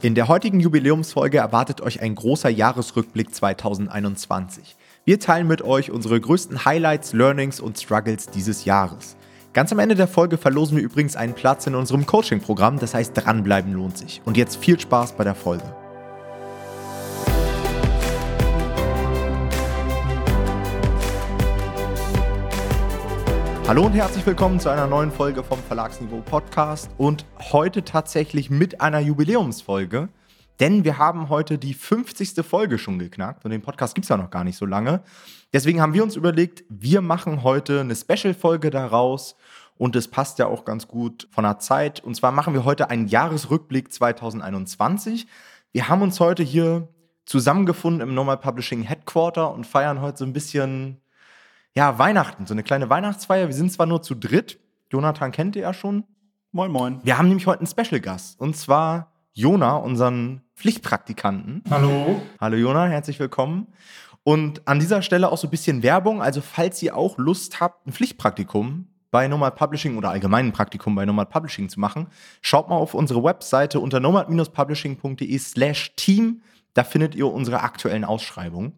[0.00, 4.76] In der heutigen Jubiläumsfolge erwartet euch ein großer Jahresrückblick 2021.
[5.04, 9.16] Wir teilen mit euch unsere größten Highlights, Learnings und Struggles dieses Jahres.
[9.52, 13.10] Ganz am Ende der Folge verlosen wir übrigens einen Platz in unserem Coaching-Programm, das heißt
[13.16, 14.22] dranbleiben lohnt sich.
[14.24, 15.64] Und jetzt viel Spaß bei der Folge.
[23.68, 28.80] Hallo und herzlich willkommen zu einer neuen Folge vom Verlagsniveau Podcast und heute tatsächlich mit
[28.80, 30.08] einer Jubiläumsfolge,
[30.58, 32.42] denn wir haben heute die 50.
[32.46, 35.02] Folge schon geknackt und den Podcast gibt es ja noch gar nicht so lange.
[35.52, 39.36] Deswegen haben wir uns überlegt, wir machen heute eine Special-Folge daraus
[39.76, 42.02] und es passt ja auch ganz gut von der Zeit.
[42.02, 45.26] Und zwar machen wir heute einen Jahresrückblick 2021.
[45.72, 46.88] Wir haben uns heute hier
[47.26, 51.02] zusammengefunden im Normal Publishing Headquarter und feiern heute so ein bisschen
[51.78, 53.46] ja, Weihnachten, so eine kleine Weihnachtsfeier.
[53.46, 54.58] Wir sind zwar nur zu dritt.
[54.90, 56.02] Jonathan kennt ihr ja schon.
[56.50, 56.98] Moin, moin.
[57.04, 58.40] Wir haben nämlich heute einen Special-Gast.
[58.40, 61.62] Und zwar Jona, unseren Pflichtpraktikanten.
[61.70, 62.20] Hallo.
[62.40, 63.68] Hallo Jona, herzlich willkommen.
[64.24, 66.20] Und an dieser Stelle auch so ein bisschen Werbung.
[66.20, 71.06] Also, falls ihr auch Lust habt, ein Pflichtpraktikum bei Nomad Publishing oder allgemeinen Praktikum bei
[71.06, 72.08] Nomad Publishing zu machen,
[72.42, 76.42] schaut mal auf unsere Webseite unter nomad-publishing.de slash team.
[76.74, 78.72] Da findet ihr unsere aktuellen Ausschreibungen.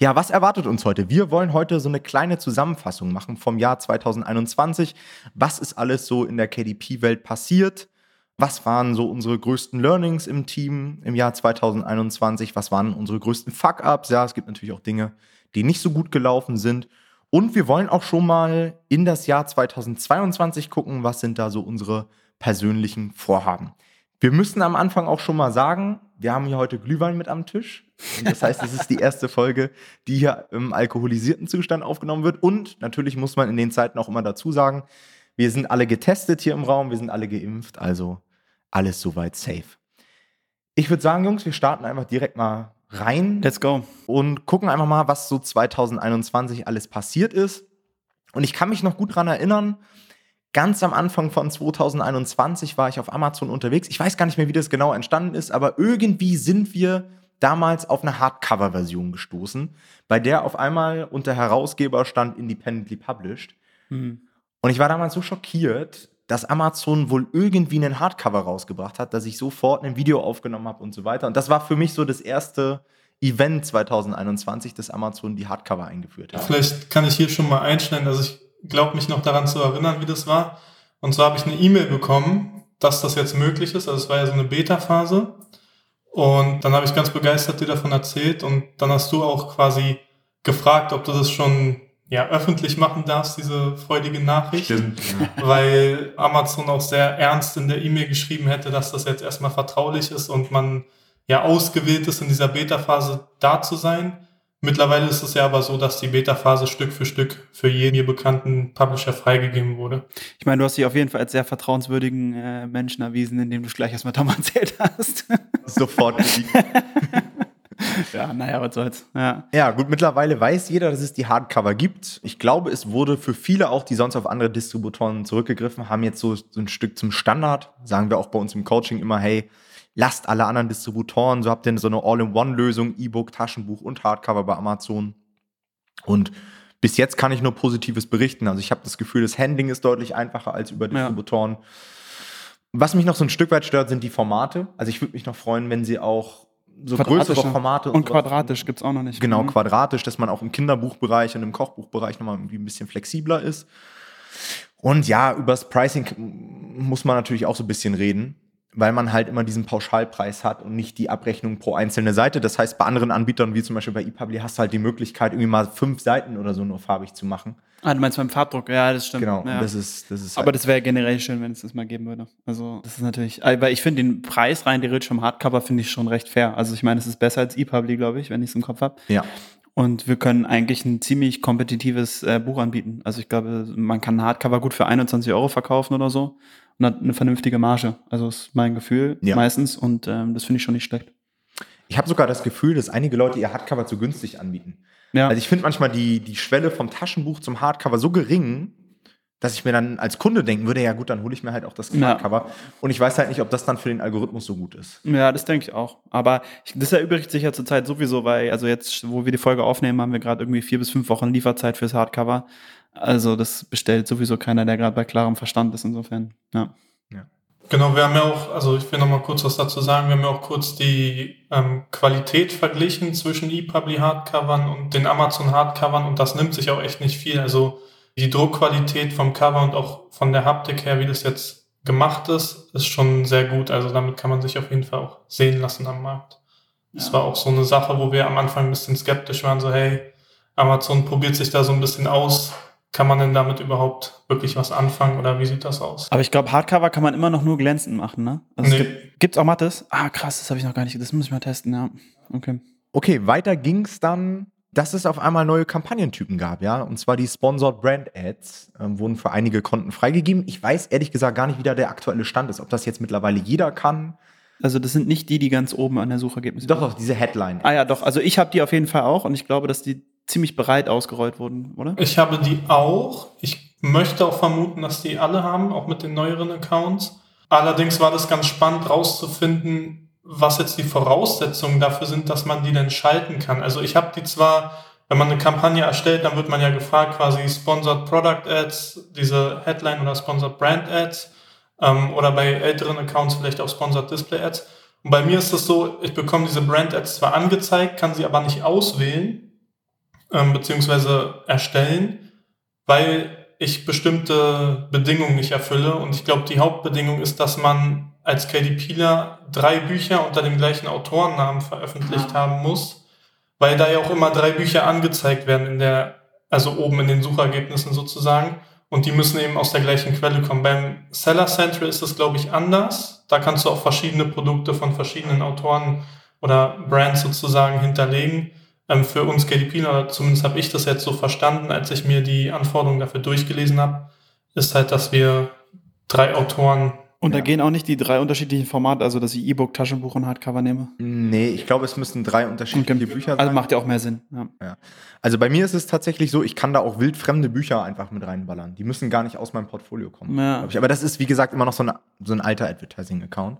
[0.00, 1.10] Ja, was erwartet uns heute?
[1.10, 4.94] Wir wollen heute so eine kleine Zusammenfassung machen vom Jahr 2021.
[5.34, 7.88] Was ist alles so in der KDP-Welt passiert?
[8.36, 12.54] Was waren so unsere größten Learnings im Team im Jahr 2021?
[12.54, 14.08] Was waren unsere größten Fuck-ups?
[14.10, 15.14] Ja, es gibt natürlich auch Dinge,
[15.56, 16.86] die nicht so gut gelaufen sind.
[17.30, 21.60] Und wir wollen auch schon mal in das Jahr 2022 gucken, was sind da so
[21.60, 22.06] unsere
[22.38, 23.74] persönlichen Vorhaben.
[24.20, 27.46] Wir müssen am Anfang auch schon mal sagen, wir haben hier heute Glühwein mit am
[27.46, 27.87] Tisch.
[28.18, 29.70] Und das heißt, es ist die erste Folge,
[30.06, 32.42] die hier im alkoholisierten Zustand aufgenommen wird.
[32.42, 34.84] Und natürlich muss man in den Zeiten auch immer dazu sagen,
[35.36, 38.22] wir sind alle getestet hier im Raum, wir sind alle geimpft, also
[38.70, 39.64] alles soweit safe.
[40.74, 43.42] Ich würde sagen, Jungs, wir starten einfach direkt mal rein.
[43.42, 43.84] Let's go.
[44.06, 47.64] Und gucken einfach mal, was so 2021 alles passiert ist.
[48.32, 49.76] Und ich kann mich noch gut daran erinnern,
[50.52, 53.88] ganz am Anfang von 2021 war ich auf Amazon unterwegs.
[53.88, 57.10] Ich weiß gar nicht mehr, wie das genau entstanden ist, aber irgendwie sind wir
[57.40, 59.74] damals auf eine Hardcover-Version gestoßen,
[60.08, 63.54] bei der auf einmal unter Herausgeber stand independently published.
[63.88, 64.22] Mhm.
[64.60, 69.24] Und ich war damals so schockiert, dass Amazon wohl irgendwie einen Hardcover rausgebracht hat, dass
[69.24, 71.26] ich sofort ein Video aufgenommen habe und so weiter.
[71.26, 72.84] Und das war für mich so das erste
[73.20, 76.42] Event 2021, dass Amazon die Hardcover eingeführt hat.
[76.42, 80.00] Vielleicht kann ich hier schon mal einschneiden, dass ich glaube mich noch daran zu erinnern,
[80.00, 80.58] wie das war.
[81.00, 83.88] Und zwar habe ich eine E-Mail bekommen, dass das jetzt möglich ist.
[83.88, 85.34] Also es war ja so eine Beta-Phase.
[86.12, 89.98] Und dann habe ich ganz begeistert dir davon erzählt und dann hast du auch quasi
[90.42, 91.80] gefragt, ob du das schon
[92.10, 94.64] ja, öffentlich machen darfst, diese freudige Nachricht.
[94.64, 95.00] Stimmt.
[95.36, 100.10] Weil Amazon auch sehr ernst in der E-Mail geschrieben hätte, dass das jetzt erstmal vertraulich
[100.10, 100.84] ist und man
[101.26, 104.26] ja ausgewählt ist, in dieser Beta-Phase da zu sein.
[104.60, 108.04] Mittlerweile ist es ja aber so, dass die Beta-Phase Stück für Stück für jeden mir
[108.04, 110.04] bekannten Publisher freigegeben wurde.
[110.40, 113.62] Ich meine, du hast dich auf jeden Fall als sehr vertrauenswürdigen äh, Menschen erwiesen, indem
[113.62, 115.26] du es gleich erstmal Tom erzählt hast.
[115.64, 116.20] Sofort.
[118.12, 119.06] ja, naja, was soll's.
[119.14, 119.44] Ja.
[119.54, 122.20] ja, gut, mittlerweile weiß jeder, dass es die Hardcover gibt.
[122.24, 126.18] Ich glaube, es wurde für viele auch, die sonst auf andere Distributoren zurückgegriffen haben, jetzt
[126.18, 127.70] so, so ein Stück zum Standard.
[127.84, 129.48] Sagen wir auch bei uns im Coaching immer, hey,
[129.98, 134.54] lasst alle anderen Distributoren, so habt ihr so eine All-in-One-Lösung, E-Book, Taschenbuch und Hardcover bei
[134.54, 135.16] Amazon.
[136.04, 136.30] Und
[136.80, 138.46] bis jetzt kann ich nur Positives berichten.
[138.46, 141.54] Also ich habe das Gefühl, das Handling ist deutlich einfacher als über Distributoren.
[141.54, 141.58] Ja.
[142.74, 144.68] Was mich noch so ein Stück weit stört, sind die Formate.
[144.76, 146.46] Also ich würde mich noch freuen, wenn sie auch
[146.84, 149.20] so größere Formate und, und quadratisch gibt es auch noch nicht.
[149.20, 149.48] Genau, mhm.
[149.48, 153.66] quadratisch, dass man auch im Kinderbuchbereich und im Kochbuchbereich nochmal irgendwie ein bisschen flexibler ist.
[154.76, 156.06] Und ja, übers Pricing
[156.78, 158.36] muss man natürlich auch so ein bisschen reden
[158.74, 162.40] weil man halt immer diesen Pauschalpreis hat und nicht die Abrechnung pro einzelne Seite.
[162.40, 165.32] Das heißt, bei anderen Anbietern, wie zum Beispiel bei ePubli, hast du halt die Möglichkeit,
[165.32, 167.56] irgendwie mal fünf Seiten oder so nur farbig zu machen.
[167.82, 169.22] Ah, du meinst beim Farbdruck, ja, das stimmt.
[169.22, 169.60] Genau, ja.
[169.60, 172.06] das ist, das ist halt Aber das wäre generell schön, wenn es das mal geben
[172.06, 172.26] würde.
[172.44, 175.90] Also, das ist natürlich, aber ich finde den Preis rein theoretisch vom Hardcover finde ich
[175.90, 176.56] schon recht fair.
[176.56, 178.80] Also, ich meine, es ist besser als ePubli, glaube ich, wenn ich es im Kopf
[178.80, 178.96] habe.
[179.06, 179.24] Ja.
[179.74, 183.00] Und wir können eigentlich ein ziemlich kompetitives äh, Buch anbieten.
[183.04, 186.36] Also ich glaube, man kann ein Hardcover gut für 21 Euro verkaufen oder so
[186.78, 187.96] eine vernünftige Marge.
[188.08, 189.36] Also ist mein Gefühl ja.
[189.36, 191.12] meistens und ähm, das finde ich schon nicht schlecht.
[191.88, 194.78] Ich habe sogar das Gefühl, dass einige Leute ihr Hardcover zu günstig anbieten.
[195.12, 195.28] Ja.
[195.28, 198.74] Also ich finde manchmal die, die Schwelle vom Taschenbuch zum Hardcover so gering,
[199.40, 201.64] dass ich mir dann als Kunde denken würde, ja gut, dann hole ich mir halt
[201.64, 202.46] auch das Hardcover.
[202.48, 202.54] Ja.
[202.80, 205.00] Und ich weiß halt nicht, ob das dann für den Algorithmus so gut ist.
[205.04, 205.98] Ja, das denke ich auch.
[206.10, 209.62] Aber ich, das erübrigt sich ja zurzeit sowieso, weil, also jetzt, wo wir die Folge
[209.62, 212.46] aufnehmen, haben wir gerade irgendwie vier bis fünf Wochen Lieferzeit fürs Hardcover.
[213.00, 216.34] Also das bestellt sowieso keiner, der gerade bei klarem Verstand ist, insofern.
[216.52, 216.74] Ja.
[217.12, 217.26] ja.
[217.68, 220.16] Genau, wir haben ja auch, also ich will noch mal kurz was dazu sagen, wir
[220.16, 226.06] haben ja auch kurz die ähm, Qualität verglichen zwischen ePubli Hardcovern und den Amazon Hardcovern
[226.06, 227.40] und das nimmt sich auch echt nicht viel.
[227.40, 227.80] Also
[228.16, 232.74] die Druckqualität vom Cover und auch von der Haptik her, wie das jetzt gemacht ist,
[232.74, 233.70] ist schon sehr gut.
[233.70, 236.34] Also damit kann man sich auf jeden Fall auch sehen lassen am Markt.
[236.92, 237.00] Ja.
[237.00, 239.72] Das war auch so eine Sache, wo wir am Anfang ein bisschen skeptisch waren, so
[239.72, 240.00] hey,
[240.56, 242.52] Amazon probiert sich da so ein bisschen aus.
[242.92, 246.10] Kann man denn damit überhaupt wirklich was anfangen oder wie sieht das aus?
[246.10, 248.40] Aber ich glaube, Hardcover kann man immer noch nur glänzend machen, ne?
[248.56, 248.78] Also nee.
[248.78, 249.86] gibt, gibt's auch Mattes?
[249.90, 251.00] Ah, krass, das habe ich noch gar nicht.
[251.00, 251.90] Das muss ich mal testen, ja.
[252.32, 252.60] Okay.
[252.92, 256.82] Okay, weiter ging's dann dass es auf einmal neue Kampagnentypen gab, ja.
[256.82, 260.44] Und zwar die Sponsored Brand Ads ähm, wurden für einige Konten freigegeben.
[260.46, 263.00] Ich weiß ehrlich gesagt gar nicht, wie da der aktuelle Stand ist, ob das jetzt
[263.00, 264.18] mittlerweile jeder kann.
[264.62, 267.60] Also das sind nicht die, die ganz oben an der Suchergebnisse Doch, doch, diese Headline.
[267.62, 268.02] Ah ja, doch.
[268.02, 270.88] Also ich habe die auf jeden Fall auch und ich glaube, dass die ziemlich bereit
[270.88, 271.94] ausgerollt wurden, oder?
[271.98, 273.28] Ich habe die auch.
[273.40, 277.18] Ich möchte auch vermuten, dass die alle haben, auch mit den neueren Accounts.
[277.48, 282.72] Allerdings war das ganz spannend rauszufinden, was jetzt die Voraussetzungen dafür sind, dass man die
[282.72, 283.62] denn schalten kann.
[283.62, 287.16] Also ich habe die zwar, wenn man eine Kampagne erstellt, dann wird man ja gefragt,
[287.16, 291.30] quasi Sponsored Product Ads, diese Headline oder Sponsored Brand Ads
[291.80, 294.66] ähm, oder bei älteren Accounts vielleicht auch Sponsored Display Ads.
[295.04, 298.26] Und bei mir ist es so, ich bekomme diese Brand Ads zwar angezeigt, kann sie
[298.26, 299.47] aber nicht auswählen
[300.32, 302.32] ähm, beziehungsweise erstellen,
[302.86, 305.94] weil ich bestimmte Bedingungen nicht erfülle.
[305.94, 310.86] Und ich glaube, die Hauptbedingung ist, dass man als KDPler drei Bücher unter dem gleichen
[310.86, 312.34] Autorennamen veröffentlicht ja.
[312.34, 313.06] haben muss,
[313.58, 316.16] weil da ja auch immer drei Bücher angezeigt werden in der,
[316.50, 318.60] also oben in den Suchergebnissen sozusagen.
[318.90, 320.62] Und die müssen eben aus der gleichen Quelle kommen.
[320.62, 323.24] Beim Seller Central ist das, glaube ich, anders.
[323.28, 326.04] Da kannst du auch verschiedene Produkte von verschiedenen Autoren
[326.40, 328.52] oder Brands sozusagen hinterlegen.
[328.88, 332.50] Ähm, für uns KDPler, zumindest habe ich das jetzt so verstanden, als ich mir die
[332.50, 334.10] Anforderungen dafür durchgelesen habe,
[334.54, 335.50] ist halt, dass wir
[336.08, 337.38] drei Autoren und ja.
[337.38, 340.62] da gehen auch nicht die drei unterschiedlichen Formate, also dass ich E-Book, Taschenbuch und Hardcover
[340.62, 340.88] nehme?
[340.98, 343.12] Nee, ich glaube, es müssten drei unterschiedliche okay.
[343.12, 343.40] Bücher sein.
[343.40, 344.20] Also macht ja auch mehr Sinn.
[344.30, 344.48] Ja.
[344.62, 344.76] ja.
[345.20, 348.24] Also bei mir ist es tatsächlich so, ich kann da auch wildfremde Bücher einfach mit
[348.24, 348.76] reinballern.
[348.76, 350.38] Die müssen gar nicht aus meinem Portfolio kommen.
[350.38, 350.68] Ja.
[350.76, 351.92] Aber das ist, wie gesagt, immer noch so ein,
[352.22, 353.58] so ein alter Advertising-Account.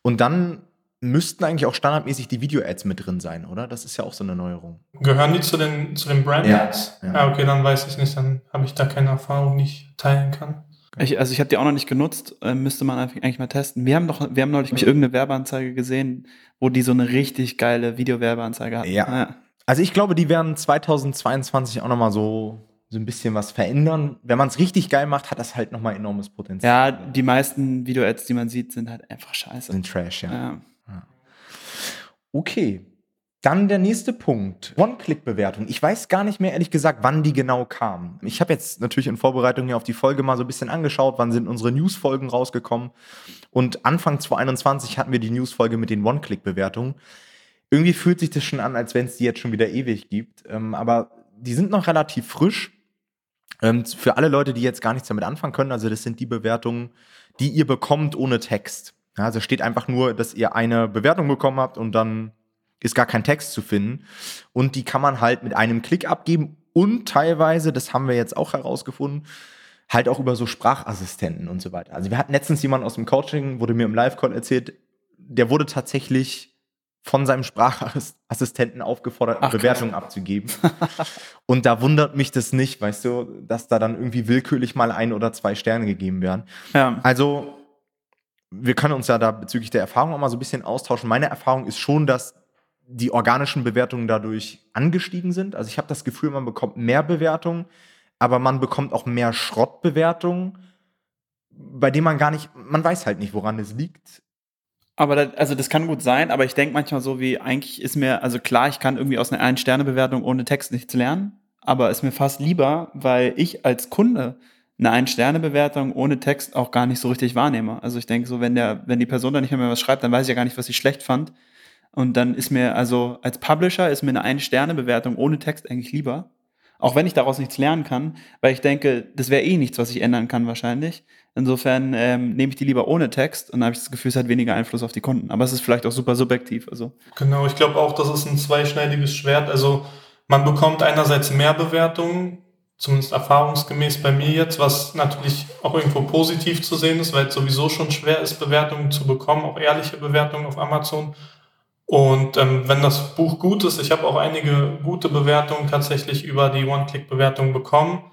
[0.00, 0.62] Und dann
[1.00, 3.66] müssten eigentlich auch standardmäßig die Video-Ads mit drin sein, oder?
[3.68, 4.80] Das ist ja auch so eine Neuerung.
[5.00, 7.00] Gehören die zu den, zu den Brand-Ads?
[7.02, 7.14] Ja, ja.
[7.14, 10.30] Ah, okay, dann weiß ich nicht, dann habe ich da keine Erfahrung, die ich teilen
[10.30, 10.64] kann.
[10.98, 13.84] Ich, also ich habe die auch noch nicht genutzt, äh, müsste man eigentlich mal testen.
[13.84, 16.26] Wir haben doch, wir haben neulich irgendeine Werbeanzeige gesehen,
[16.58, 18.90] wo die so eine richtig geile Videowerbeanzeige hatten.
[18.90, 19.06] Ja.
[19.06, 19.34] ja.
[19.66, 24.16] Also ich glaube, die werden 2022 auch nochmal so so ein bisschen was verändern.
[24.22, 26.92] Wenn man es richtig geil macht, hat das halt nochmal enormes Potenzial.
[26.92, 29.72] Ja, die meisten Video-Ads, die man sieht, sind halt einfach scheiße.
[29.72, 30.32] Sind Trash, ja.
[30.32, 30.60] ja.
[32.32, 32.84] Okay.
[33.42, 34.74] Dann der nächste Punkt.
[34.76, 35.68] One-Click-Bewertung.
[35.68, 38.18] Ich weiß gar nicht mehr, ehrlich gesagt, wann die genau kam.
[38.22, 41.14] Ich habe jetzt natürlich in Vorbereitung hier auf die Folge mal so ein bisschen angeschaut,
[41.18, 42.90] wann sind unsere News-Folgen rausgekommen.
[43.50, 46.96] Und Anfang 2021 hatten wir die News-Folge mit den One-Click-Bewertungen.
[47.70, 50.42] Irgendwie fühlt sich das schon an, als wenn es die jetzt schon wieder ewig gibt.
[50.48, 52.72] Ähm, aber die sind noch relativ frisch.
[53.62, 56.26] Ähm, für alle Leute, die jetzt gar nichts damit anfangen können, also das sind die
[56.26, 56.90] Bewertungen,
[57.38, 58.95] die ihr bekommt ohne Text.
[59.18, 62.32] Ja, also steht einfach nur, dass ihr eine Bewertung bekommen habt und dann
[62.80, 64.04] ist gar kein Text zu finden.
[64.52, 68.36] Und die kann man halt mit einem Klick abgeben und teilweise, das haben wir jetzt
[68.36, 69.26] auch herausgefunden,
[69.88, 71.94] halt auch über so Sprachassistenten und so weiter.
[71.94, 74.74] Also wir hatten letztens jemanden aus dem Coaching, wurde mir im Live-Call erzählt,
[75.16, 76.54] der wurde tatsächlich
[77.02, 80.04] von seinem Sprachassistenten aufgefordert, Ach, Bewertungen krass.
[80.04, 80.50] abzugeben.
[81.46, 85.12] und da wundert mich das nicht, weißt du, dass da dann irgendwie willkürlich mal ein
[85.12, 86.42] oder zwei Sterne gegeben werden.
[86.74, 86.98] Ja.
[87.04, 87.54] Also
[88.60, 91.08] wir können uns ja da bezüglich der Erfahrung auch mal so ein bisschen austauschen.
[91.08, 92.34] Meine Erfahrung ist schon, dass
[92.88, 95.56] die organischen Bewertungen dadurch angestiegen sind.
[95.56, 97.66] Also ich habe das Gefühl, man bekommt mehr Bewertungen,
[98.18, 100.58] aber man bekommt auch mehr Schrottbewertungen,
[101.50, 104.22] bei denen man gar nicht, man weiß halt nicht, woran es liegt.
[104.94, 107.96] Aber das, also das kann gut sein, aber ich denke manchmal so wie, eigentlich ist
[107.96, 112.02] mir, also klar, ich kann irgendwie aus einer Ein-Sterne-Bewertung ohne Text nichts lernen, aber ist
[112.02, 114.38] mir fast lieber, weil ich als Kunde
[114.78, 117.82] eine Ein-Sterne-Bewertung ohne Text auch gar nicht so richtig wahrnehme.
[117.82, 120.12] Also ich denke so, wenn der, wenn die Person da nicht mehr was schreibt, dann
[120.12, 121.32] weiß ich ja gar nicht, was sie schlecht fand.
[121.92, 126.30] Und dann ist mir, also als Publisher ist mir eine Ein-Sterne-Bewertung ohne Text eigentlich lieber.
[126.78, 129.90] Auch wenn ich daraus nichts lernen kann, weil ich denke, das wäre eh nichts, was
[129.90, 131.04] ich ändern kann wahrscheinlich.
[131.34, 134.16] Insofern ähm, nehme ich die lieber ohne Text und dann habe ich das Gefühl, es
[134.16, 135.30] hat weniger Einfluss auf die Kunden.
[135.30, 136.68] Aber es ist vielleicht auch super subjektiv.
[136.68, 136.92] Also.
[137.16, 139.48] Genau, ich glaube auch, das ist ein zweischneidiges Schwert.
[139.48, 139.86] Also
[140.28, 142.38] man bekommt einerseits mehr Bewertungen,
[142.78, 147.34] zumindest erfahrungsgemäß bei mir jetzt, was natürlich auch irgendwo positiv zu sehen ist, weil es
[147.34, 151.14] sowieso schon schwer ist, Bewertungen zu bekommen, auch ehrliche Bewertungen auf Amazon.
[151.86, 156.50] Und ähm, wenn das Buch gut ist, ich habe auch einige gute Bewertungen tatsächlich über
[156.50, 158.04] die One-Click-Bewertung bekommen.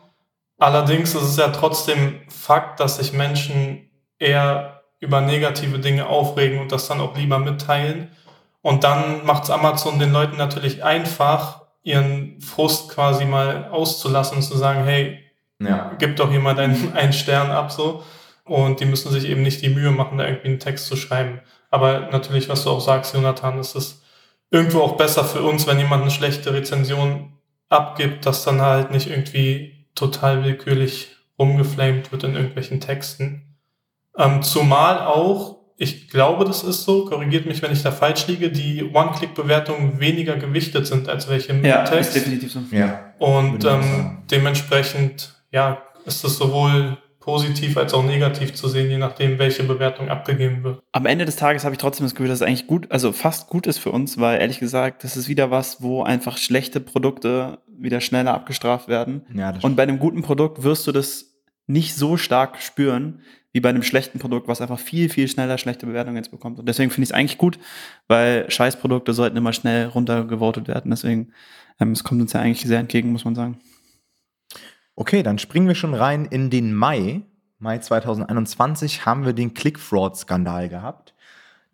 [0.59, 3.89] Allerdings ist es ja trotzdem Fakt, dass sich Menschen
[4.19, 8.11] eher über negative Dinge aufregen und das dann auch lieber mitteilen.
[8.61, 14.43] Und dann macht es Amazon den Leuten natürlich einfach, ihren Frust quasi mal auszulassen und
[14.43, 15.19] zu sagen, hey,
[15.59, 15.91] ja.
[15.99, 18.03] gib doch hier mal deinen einen Stern ab so.
[18.45, 21.39] Und die müssen sich eben nicht die Mühe machen, da irgendwie einen Text zu schreiben.
[21.69, 24.01] Aber natürlich, was du auch sagst, Jonathan, ist es
[24.51, 27.33] irgendwo auch besser für uns, wenn jemand eine schlechte Rezension
[27.69, 33.57] abgibt, dass dann halt nicht irgendwie total willkürlich rumgeflamed wird in irgendwelchen Texten.
[34.17, 38.51] Ähm, zumal auch, ich glaube, das ist so, korrigiert mich, wenn ich da falsch liege,
[38.51, 42.15] die One-Click-Bewertungen weniger gewichtet sind als welche im ja, Text.
[42.15, 42.59] Ist definitiv so.
[42.71, 43.13] Ja.
[43.19, 49.39] Und ähm, dementsprechend, ja, ist das sowohl positiv als auch negativ zu sehen, je nachdem,
[49.39, 50.81] welche Bewertung abgegeben wird.
[50.91, 53.47] Am Ende des Tages habe ich trotzdem das Gefühl, dass es eigentlich gut, also fast
[53.47, 57.59] gut ist für uns, weil ehrlich gesagt, das ist wieder was, wo einfach schlechte Produkte
[57.67, 59.25] wieder schneller abgestraft werden.
[59.33, 61.33] Ja, Und bei einem guten Produkt wirst du das
[61.65, 63.21] nicht so stark spüren,
[63.53, 66.59] wie bei einem schlechten Produkt, was einfach viel, viel schneller schlechte Bewertungen jetzt bekommt.
[66.59, 67.59] Und deswegen finde ich es eigentlich gut,
[68.07, 70.89] weil Scheißprodukte sollten immer schnell runtergevotet werden.
[70.89, 71.31] Deswegen,
[71.79, 73.59] ähm, es kommt uns ja eigentlich sehr entgegen, muss man sagen.
[74.95, 77.21] Okay, dann springen wir schon rein in den Mai.
[77.59, 81.13] Mai 2021 haben wir den Click-Fraud-Skandal gehabt.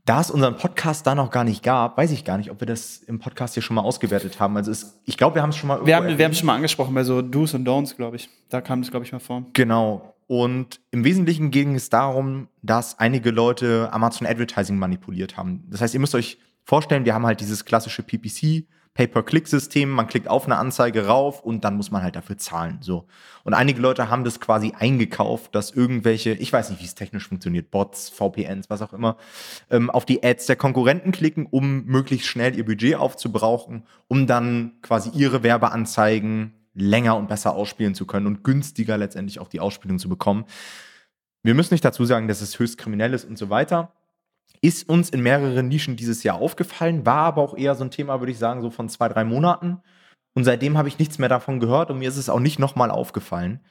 [0.05, 2.67] Da es unseren Podcast da noch gar nicht gab, weiß ich gar nicht, ob wir
[2.67, 4.57] das im Podcast hier schon mal ausgewertet haben.
[4.57, 5.86] Also es, ich glaube, wir haben es schon mal.
[5.86, 8.29] Wir haben, wir haben es schon mal angesprochen bei so Do's und Don'ts, glaube ich.
[8.50, 9.43] Da kam es, glaube ich, mal vor.
[9.53, 10.15] Genau.
[10.29, 15.63] Und im Wesentlichen ging es darum, dass einige Leute Amazon Advertising manipuliert haben.
[15.71, 19.89] Das heißt, ihr müsst euch vorstellen, wir haben halt dieses klassische PPC, Pay-per-Click-System.
[19.89, 22.77] Man klickt auf eine Anzeige rauf und dann muss man halt dafür zahlen.
[22.81, 23.07] So.
[23.43, 27.27] Und einige Leute haben das quasi eingekauft, dass irgendwelche, ich weiß nicht, wie es technisch
[27.27, 29.17] funktioniert, Bots, VPNs, was auch immer,
[29.71, 34.74] ähm, auf die Ads der Konkurrenten klicken, um möglichst schnell ihr Budget aufzubrauchen, um dann
[34.83, 40.00] quasi ihre Werbeanzeigen länger und besser ausspielen zu können und günstiger letztendlich auch die Ausspielung
[40.00, 40.45] zu bekommen.
[41.43, 43.93] Wir müssen nicht dazu sagen, dass es höchst kriminell ist und so weiter.
[44.62, 48.19] Ist uns in mehreren Nischen dieses Jahr aufgefallen, war aber auch eher so ein Thema,
[48.19, 49.81] würde ich sagen, so von zwei, drei Monaten.
[50.33, 52.91] Und seitdem habe ich nichts mehr davon gehört und mir ist es auch nicht nochmal
[52.91, 53.62] aufgefallen.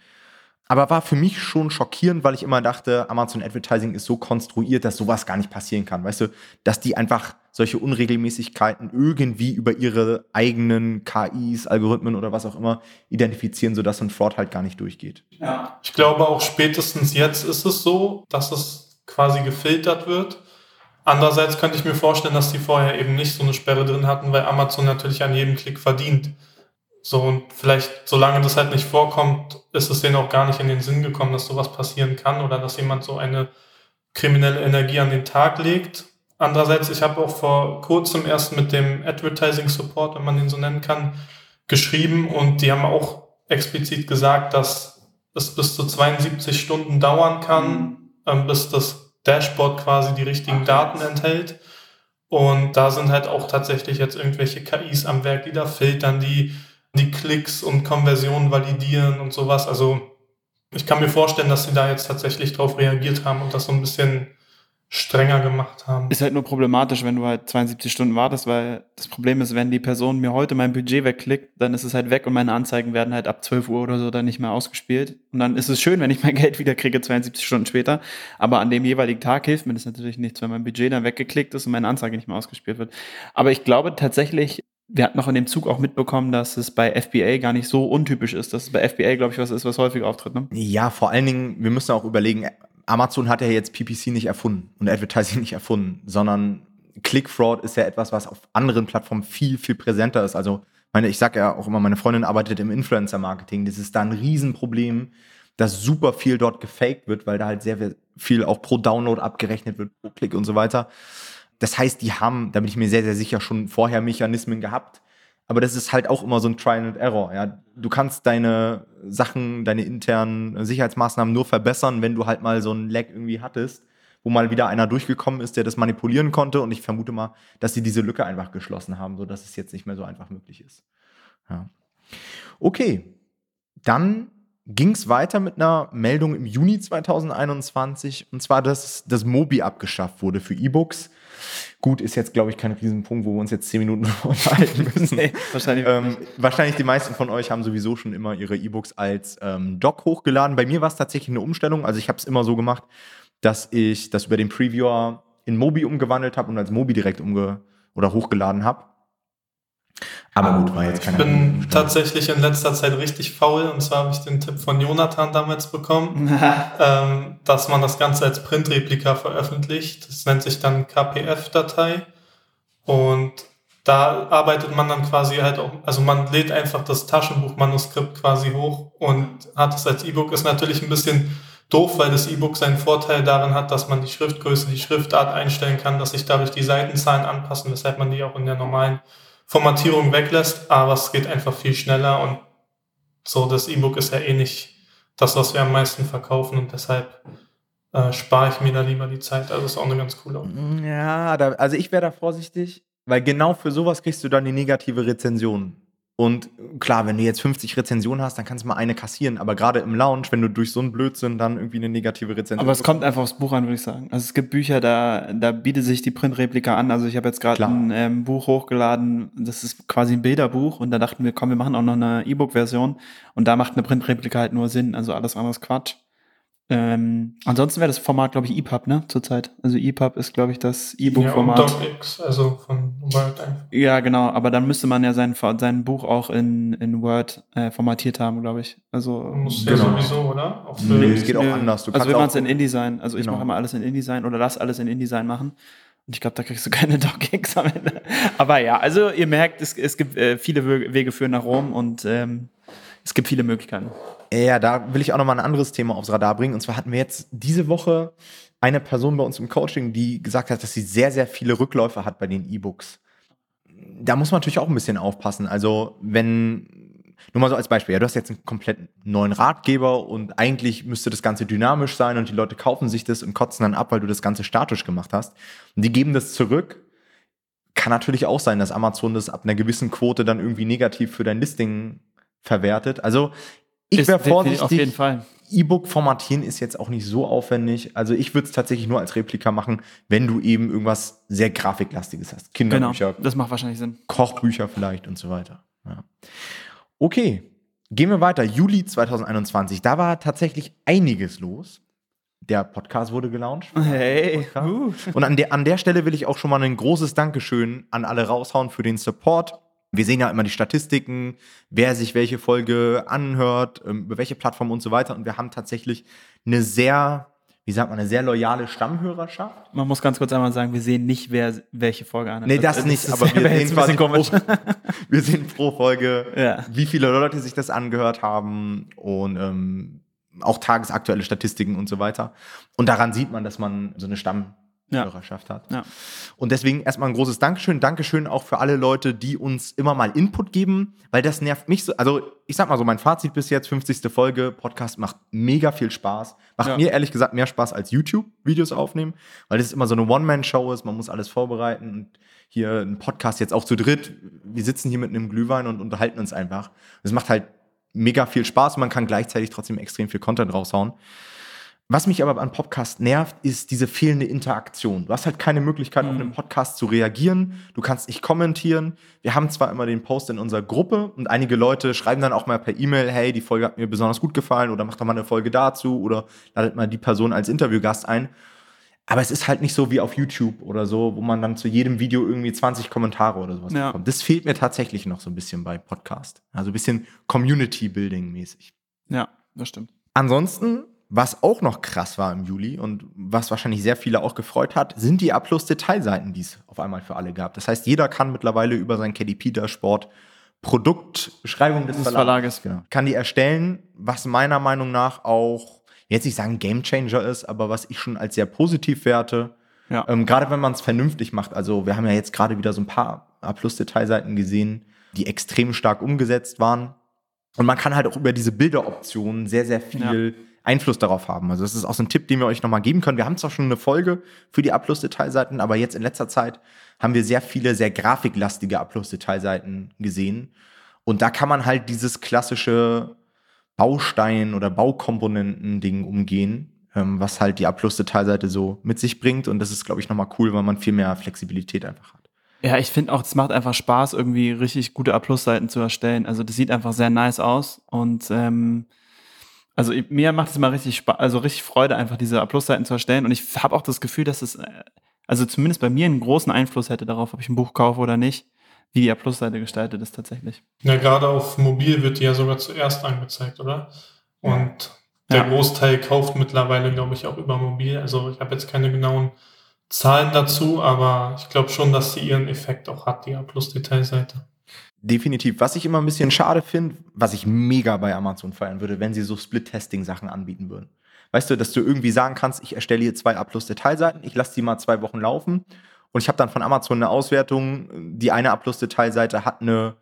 [0.66, 4.84] Aber war für mich schon schockierend, weil ich immer dachte, Amazon Advertising ist so konstruiert,
[4.84, 6.04] dass sowas gar nicht passieren kann.
[6.04, 6.28] Weißt du,
[6.62, 12.80] dass die einfach solche Unregelmäßigkeiten irgendwie über ihre eigenen KIs, Algorithmen oder was auch immer
[13.10, 15.24] identifizieren, sodass so ein Fraud halt gar nicht durchgeht.
[15.30, 20.38] Ja, ich glaube auch spätestens jetzt ist es so, dass es quasi gefiltert wird
[21.08, 24.30] Andererseits könnte ich mir vorstellen, dass die vorher eben nicht so eine Sperre drin hatten,
[24.30, 26.34] weil Amazon natürlich an jedem Klick verdient.
[27.02, 30.68] So, und vielleicht, solange das halt nicht vorkommt, ist es denen auch gar nicht in
[30.68, 33.48] den Sinn gekommen, dass sowas passieren kann oder dass jemand so eine
[34.12, 36.04] kriminelle Energie an den Tag legt.
[36.38, 40.56] Andererseits, ich habe auch vor kurzem erst mit dem Advertising Support, wenn man den so
[40.56, 41.14] nennen kann,
[41.66, 45.02] geschrieben und die haben auch explizit gesagt, dass
[45.34, 47.96] es bis zu 72 Stunden dauern kann, mhm.
[48.26, 51.58] ähm, bis das Dashboard quasi die richtigen Daten enthält.
[52.28, 56.54] Und da sind halt auch tatsächlich jetzt irgendwelche KIs am Werk, die da filtern, die
[56.94, 59.66] die Klicks und Konversionen validieren und sowas.
[59.66, 60.00] Also
[60.74, 63.72] ich kann mir vorstellen, dass sie da jetzt tatsächlich drauf reagiert haben und das so
[63.72, 64.28] ein bisschen
[64.90, 66.10] strenger gemacht haben.
[66.10, 69.70] Ist halt nur problematisch, wenn du halt 72 Stunden wartest, weil das Problem ist, wenn
[69.70, 72.94] die Person mir heute mein Budget wegklickt, dann ist es halt weg und meine Anzeigen
[72.94, 75.18] werden halt ab 12 Uhr oder so dann nicht mehr ausgespielt.
[75.32, 78.00] Und dann ist es schön, wenn ich mein Geld wieder kriege 72 Stunden später.
[78.38, 81.52] Aber an dem jeweiligen Tag hilft mir das natürlich nichts, wenn mein Budget dann weggeklickt
[81.54, 82.92] ist und meine Anzeige nicht mehr ausgespielt wird.
[83.34, 86.98] Aber ich glaube tatsächlich, wir hatten noch in dem Zug auch mitbekommen, dass es bei
[86.98, 89.76] FBA gar nicht so untypisch ist, dass es bei FBA, glaube ich, was ist, was
[89.76, 90.34] häufig auftritt.
[90.34, 90.48] Ne?
[90.54, 92.48] Ja, vor allen Dingen, wir müssen auch überlegen,
[92.88, 96.62] Amazon hat ja jetzt PPC nicht erfunden und Advertising nicht erfunden, sondern
[97.02, 100.34] Click-Fraud ist ja etwas, was auf anderen Plattformen viel, viel präsenter ist.
[100.34, 103.64] Also, meine, ich sage ja auch immer, meine Freundin arbeitet im Influencer-Marketing.
[103.64, 105.12] Das ist da ein Riesenproblem,
[105.56, 109.78] dass super viel dort gefaked wird, weil da halt sehr viel auch pro Download abgerechnet
[109.78, 110.88] wird, pro Klick und so weiter.
[111.58, 115.02] Das heißt, die haben, da bin ich mir sehr, sehr sicher, schon vorher Mechanismen gehabt,
[115.48, 117.34] aber das ist halt auch immer so ein Trial and Error.
[117.34, 117.62] Ja?
[117.74, 122.90] Du kannst deine Sachen, deine internen Sicherheitsmaßnahmen nur verbessern, wenn du halt mal so ein
[122.90, 123.82] Lag irgendwie hattest,
[124.22, 126.60] wo mal wieder einer durchgekommen ist, der das manipulieren konnte.
[126.60, 129.86] Und ich vermute mal, dass sie diese Lücke einfach geschlossen haben, sodass es jetzt nicht
[129.86, 130.84] mehr so einfach möglich ist.
[131.48, 131.70] Ja.
[132.60, 133.14] Okay,
[133.84, 134.30] dann
[134.68, 140.22] ging es weiter mit einer Meldung im Juni 2021, und zwar, dass das Mobi abgeschafft
[140.22, 141.10] wurde für E-Books.
[141.80, 145.16] Gut, ist jetzt, glaube ich, kein Riesenpunkt, wo wir uns jetzt zehn Minuten unterhalten müssen.
[145.16, 149.36] nee, wahrscheinlich, ähm, wahrscheinlich die meisten von euch haben sowieso schon immer ihre E-Books als
[149.40, 150.56] ähm, Doc hochgeladen.
[150.56, 151.86] Bei mir war es tatsächlich eine Umstellung.
[151.86, 152.82] Also ich habe es immer so gemacht,
[153.40, 157.60] dass ich das über den Previewer in Mobi umgewandelt habe und als Mobi direkt umge
[157.94, 158.84] oder hochgeladen habe.
[160.34, 164.04] Aber gut, war jetzt keine Ich bin tatsächlich in letzter Zeit richtig faul und zwar
[164.04, 166.28] habe ich den Tipp von Jonathan damals bekommen,
[166.80, 170.08] ähm, dass man das Ganze als Printreplika veröffentlicht.
[170.08, 172.06] Das nennt sich dann KPF-Datei
[172.84, 173.32] und
[173.88, 178.92] da arbeitet man dann quasi halt auch, also man lädt einfach das Taschenbuchmanuskript quasi hoch
[178.98, 180.30] und hat es als E-Book.
[180.32, 181.36] Ist natürlich ein bisschen
[181.70, 185.78] doof, weil das E-Book seinen Vorteil darin hat, dass man die Schriftgröße, die Schriftart einstellen
[185.78, 189.00] kann, dass sich dadurch die Seitenzahlen anpassen, weshalb man die auch in der normalen
[189.48, 190.70] Formatierung weglässt.
[190.70, 192.38] Aber es geht einfach viel schneller und
[193.26, 194.74] so, das E-Book ist ja eh nicht
[195.16, 197.22] das, was wir am meisten verkaufen und deshalb
[197.92, 199.50] äh, spare ich mir da lieber die Zeit.
[199.50, 200.42] Also ist auch eine ganz coole.
[200.82, 204.52] Ja, da, also ich wäre da vorsichtig, weil genau für sowas kriegst du dann die
[204.52, 205.76] negative Rezension.
[206.20, 209.38] Und klar, wenn du jetzt 50 Rezensionen hast, dann kannst du mal eine kassieren.
[209.38, 212.58] Aber gerade im Lounge, wenn du durch so einen Blödsinn dann irgendwie eine negative Rezension
[212.58, 214.08] Aber es kommt einfach aufs Buch an, würde ich sagen.
[214.10, 216.90] Also es gibt Bücher, da, da bietet sich die Printreplika an.
[216.90, 220.80] Also ich habe jetzt gerade ein ähm, Buch hochgeladen, das ist quasi ein Bilderbuch.
[220.80, 222.96] Und da dachten wir, komm, wir machen auch noch eine E-Book-Version.
[223.34, 224.96] Und da macht eine Printreplika halt nur Sinn.
[224.96, 225.94] Also alles andere ist Quatsch.
[226.70, 229.50] Ähm, ansonsten wäre das Format, glaube ich, EPUB, ne, zurzeit.
[229.62, 231.58] Also EPUB ist, glaube ich, das E-Book-Format.
[231.58, 233.54] Ja, DocX, also von Word einfach.
[233.70, 237.70] Ja, genau, aber dann müsste man ja sein, sein Buch auch in, in Word äh,
[237.70, 238.76] formatiert haben, glaube ich.
[238.92, 239.78] Also, Muss genau.
[239.78, 240.66] ja sowieso, oder?
[240.66, 241.84] Auch für nee, es geht auch anders.
[241.84, 243.30] Du also wenn man es in InDesign, also genau.
[243.30, 245.52] ich mache immer alles in InDesign oder lass alles in InDesign machen.
[246.06, 248.02] Und ich glaube, da kriegst du keine DocX am Ende.
[248.36, 252.04] Aber ja, also ihr merkt, es, es gibt äh, viele Wege führen nach Rom und
[252.04, 252.50] ähm,
[253.04, 253.90] es gibt viele Möglichkeiten.
[254.32, 256.54] Ja, da will ich auch nochmal ein anderes Thema aufs Radar bringen.
[256.54, 258.12] Und zwar hatten wir jetzt diese Woche
[258.60, 262.04] eine Person bei uns im Coaching, die gesagt hat, dass sie sehr, sehr viele Rückläufe
[262.04, 263.00] hat bei den E-Books.
[264.00, 265.46] Da muss man natürlich auch ein bisschen aufpassen.
[265.46, 270.06] Also, wenn, nur mal so als Beispiel, ja, du hast jetzt einen komplett neuen Ratgeber
[270.06, 273.62] und eigentlich müsste das Ganze dynamisch sein und die Leute kaufen sich das und kotzen
[273.62, 275.34] dann ab, weil du das Ganze statisch gemacht hast.
[275.76, 276.84] Und die geben das zurück.
[277.74, 281.24] Kann natürlich auch sein, dass Amazon das ab einer gewissen Quote dann irgendwie negativ für
[281.24, 282.00] dein Listing
[282.42, 283.04] verwertet.
[283.04, 283.32] Also
[283.90, 284.62] ich wäre vorsichtig.
[284.62, 285.24] Auf jeden Fall.
[285.50, 287.96] E-Book formatieren ist jetzt auch nicht so aufwendig.
[287.96, 292.32] Also ich würde es tatsächlich nur als Replika machen, wenn du eben irgendwas sehr Grafiklastiges
[292.34, 292.54] hast.
[292.54, 293.12] Kinderbücher.
[293.12, 293.98] Genau, das macht wahrscheinlich Sinn.
[294.06, 295.64] Kochbücher vielleicht und so weiter.
[295.86, 296.04] Ja.
[296.98, 297.42] Okay,
[297.90, 298.42] gehen wir weiter.
[298.44, 299.82] Juli 2021.
[299.82, 301.80] Da war tatsächlich einiges los.
[302.40, 303.68] Der Podcast wurde gelauncht.
[303.74, 304.46] Hey.
[304.54, 304.92] Uh.
[305.12, 308.04] Und an der, an der Stelle will ich auch schon mal ein großes Dankeschön an
[308.04, 309.58] alle raushauen für den Support
[309.90, 311.36] wir sehen ja immer die Statistiken,
[311.70, 315.16] wer sich welche Folge anhört, ähm, über welche Plattform und so weiter.
[315.16, 316.04] Und wir haben tatsächlich
[316.46, 317.28] eine sehr,
[317.64, 319.74] wie sagt man, eine sehr loyale Stammhörerschaft.
[319.74, 322.48] Man muss ganz kurz einmal sagen, wir sehen nicht, wer welche Folge anhört.
[322.48, 324.12] Nee, das, das nicht, aber wir sehen quasi pro,
[325.08, 326.64] wir sehen pro Folge, ja.
[326.70, 330.00] wie viele Leute sich das angehört haben und ähm,
[330.40, 332.32] auch tagesaktuelle Statistiken und so weiter.
[332.76, 334.54] Und daran sieht man, dass man so eine Stamm
[334.90, 335.04] ja.
[335.04, 335.70] Hörerschaft hat.
[335.70, 335.84] Ja.
[336.36, 337.80] Und deswegen erstmal ein großes Dankeschön.
[337.80, 341.84] Dankeschön auch für alle Leute, die uns immer mal Input geben, weil das nervt mich
[341.84, 341.96] so.
[341.96, 344.10] Also, ich sag mal so, mein Fazit bis jetzt, 50.
[344.10, 346.36] Folge, Podcast macht mega viel Spaß.
[346.56, 346.76] Macht ja.
[346.76, 349.14] mir ehrlich gesagt mehr Spaß als YouTube-Videos aufnehmen,
[349.48, 350.84] weil das immer so eine One-Man-Show ist.
[350.84, 354.14] Man muss alles vorbereiten und hier ein Podcast jetzt auch zu dritt.
[354.42, 356.70] Wir sitzen hier mit einem Glühwein und unterhalten uns einfach.
[357.02, 357.44] Das macht halt
[357.92, 360.92] mega viel Spaß und man kann gleichzeitig trotzdem extrem viel Content raushauen.
[361.90, 365.06] Was mich aber an Podcast nervt, ist diese fehlende Interaktion.
[365.06, 366.10] Du hast halt keine Möglichkeit, mhm.
[366.10, 367.54] auf einen Podcast zu reagieren.
[367.72, 368.98] Du kannst nicht kommentieren.
[369.22, 372.46] Wir haben zwar immer den Post in unserer Gruppe und einige Leute schreiben dann auch
[372.46, 375.12] mal per E-Mail, hey, die Folge hat mir besonders gut gefallen oder mach doch mal
[375.12, 378.28] eine Folge dazu oder ladet mal die Person als Interviewgast ein.
[379.06, 381.68] Aber es ist halt nicht so wie auf YouTube oder so, wo man dann zu
[381.68, 383.86] jedem Video irgendwie 20 Kommentare oder sowas ja.
[383.86, 384.06] bekommt.
[384.06, 386.42] Das fehlt mir tatsächlich noch so ein bisschen bei Podcast.
[386.52, 388.74] Also ein bisschen Community-Building mäßig.
[389.08, 389.94] Ja, das stimmt.
[390.12, 394.76] Ansonsten was auch noch krass war im Juli und was wahrscheinlich sehr viele auch gefreut
[394.76, 397.54] hat, sind die A-Plus-Detailseiten, die es auf einmal für alle gab.
[397.54, 400.08] Das heißt, jeder kann mittlerweile über sein KDP-Dashboard
[400.60, 406.34] Produktbeschreibung des, des Verlages, genau, kann die erstellen, was meiner Meinung nach auch, jetzt nicht
[406.34, 409.54] sagen Gamechanger ist, aber was ich schon als sehr positiv werte.
[409.88, 410.04] Ja.
[410.08, 411.54] Ähm, gerade wenn man es vernünftig macht.
[411.54, 416.02] Also wir haben ja jetzt gerade wieder so ein paar A-Plus-Detailseiten gesehen, die extrem stark
[416.02, 416.94] umgesetzt waren.
[417.56, 421.50] Und man kann halt auch über diese Bilderoptionen sehr, sehr viel ja Einfluss darauf haben.
[421.50, 423.16] Also das ist auch so ein Tipp, den wir euch nochmal geben können.
[423.16, 426.60] Wir haben zwar schon eine Folge für die Abschlussdetailseiten, aber jetzt in letzter Zeit
[427.00, 430.52] haben wir sehr viele sehr grafiklastige Abschlussdetailseiten gesehen.
[431.04, 433.16] Und da kann man halt dieses klassische
[433.78, 439.48] Baustein- oder Baukomponenten-Ding umgehen, ähm, was halt die Abschlussdetailseite so mit sich bringt.
[439.48, 442.28] Und das ist, glaube ich, nochmal cool, weil man viel mehr Flexibilität einfach hat.
[442.60, 446.26] Ja, ich finde auch, es macht einfach Spaß, irgendwie richtig gute Abschlussseiten zu erstellen.
[446.26, 448.86] Also das sieht einfach sehr nice aus und ähm,
[449.78, 453.24] also mir macht es immer richtig Spaß, also richtig Freude, einfach diese Plusseiten zu erstellen.
[453.24, 454.66] Und ich habe auch das Gefühl, dass es, äh,
[455.28, 458.16] also zumindest bei mir einen großen Einfluss hätte darauf, ob ich ein Buch kaufe oder
[458.16, 458.44] nicht.
[458.92, 460.64] wie die A-Plus-Seite gestaltet ist tatsächlich.
[460.82, 463.90] Ja, gerade auf mobil wird die ja sogar zuerst angezeigt, oder?
[464.40, 464.90] Und
[465.30, 465.48] der ja.
[465.48, 467.98] Großteil kauft mittlerweile, glaube ich, auch über mobil.
[467.98, 469.30] Also ich habe jetzt keine genauen
[469.90, 474.47] Zahlen dazu, aber ich glaube schon, dass sie ihren Effekt auch hat, die A-Plus-Detailseite.
[475.00, 475.60] Definitiv.
[475.60, 479.14] Was ich immer ein bisschen schade finde, was ich mega bei Amazon feiern würde, wenn
[479.14, 480.88] sie so Split-Testing-Sachen anbieten würden.
[481.30, 484.62] Weißt du, dass du irgendwie sagen kannst, ich erstelle hier zwei A-Plus-Detailseiten, ich lasse die
[484.62, 485.64] mal zwei Wochen laufen
[486.12, 488.18] und ich habe dann von Amazon eine Auswertung.
[488.18, 489.96] Die eine A-Plus-Detailseite hat eine,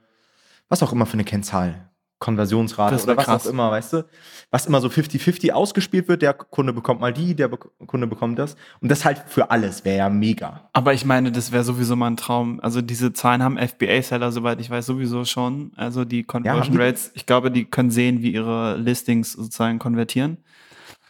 [0.68, 1.90] was auch immer für eine Kennzahl.
[2.18, 3.46] Konversionsrate oder was krass.
[3.46, 4.06] auch immer, weißt du?
[4.50, 8.38] Was immer so 50-50 ausgespielt wird, der Kunde bekommt mal die, der Be Kunde bekommt
[8.38, 8.56] das.
[8.80, 10.68] Und das halt für alles wäre ja mega.
[10.72, 12.60] Aber ich meine, das wäre sowieso mal ein Traum.
[12.60, 15.72] Also diese Zahlen haben FBA-Seller, soweit ich weiß, sowieso schon.
[15.76, 20.38] Also die Conversion ja, Rates, ich glaube, die können sehen, wie ihre Listings sozusagen konvertieren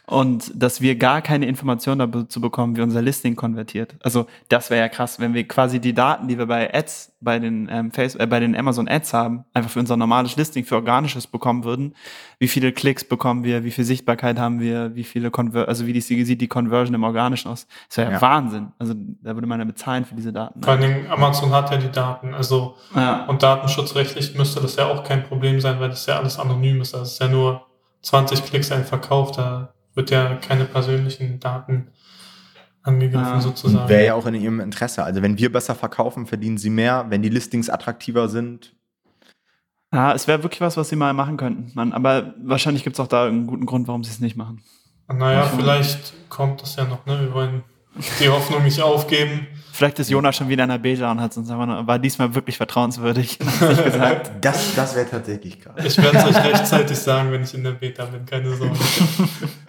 [0.09, 3.95] und dass wir gar keine Informationen dazu bekommen, wie unser Listing konvertiert.
[4.01, 7.39] Also das wäre ja krass, wenn wir quasi die Daten, die wir bei Ads, bei
[7.39, 10.75] den ähm, Facebook, äh, bei den Amazon Ads haben, einfach für unser normales Listing, für
[10.75, 11.93] organisches bekommen würden.
[12.39, 15.93] Wie viele Klicks bekommen wir, wie viel Sichtbarkeit haben wir, wie viele Conver also wie
[15.93, 17.67] die, sieht die Conversion im organischen aus.
[17.89, 18.71] Das wäre ja, ja, Wahnsinn.
[18.79, 20.63] Also da würde man ja bezahlen für diese Daten.
[20.63, 23.25] Vor allen Dingen Amazon hat ja die Daten, also ja.
[23.25, 26.93] und datenschutzrechtlich müsste das ja auch kein Problem sein, weil das ja alles anonym ist.
[26.93, 27.65] Also es ist ja nur
[28.03, 31.87] 20 Klicks ein Verkauf, da wird ja keine persönlichen Daten
[32.83, 33.41] angegriffen ja.
[33.41, 33.89] sozusagen.
[33.89, 35.03] Wäre ja auch in ihrem Interesse.
[35.03, 37.07] Also wenn wir besser verkaufen, verdienen sie mehr.
[37.09, 38.73] Wenn die Listings attraktiver sind.
[39.91, 41.71] Ja, es wäre wirklich was, was sie mal machen könnten.
[41.73, 44.61] Man, aber wahrscheinlich gibt es auch da einen guten Grund, warum sie es nicht machen.
[45.11, 47.05] Naja, vielleicht kommt das ja noch.
[47.05, 47.19] Ne?
[47.21, 47.63] Wir wollen
[48.19, 49.47] die Hoffnung nicht aufgeben.
[49.71, 52.57] Vielleicht ist Jonas schon wieder in der Beta und hat uns aber war diesmal wirklich
[52.57, 53.39] vertrauenswürdig.
[53.59, 54.31] gesagt.
[54.41, 55.75] Das, das wäre tatsächlich krass.
[55.83, 58.75] Ich werde es euch rechtzeitig sagen, wenn ich in der Beta bin, keine Sorge.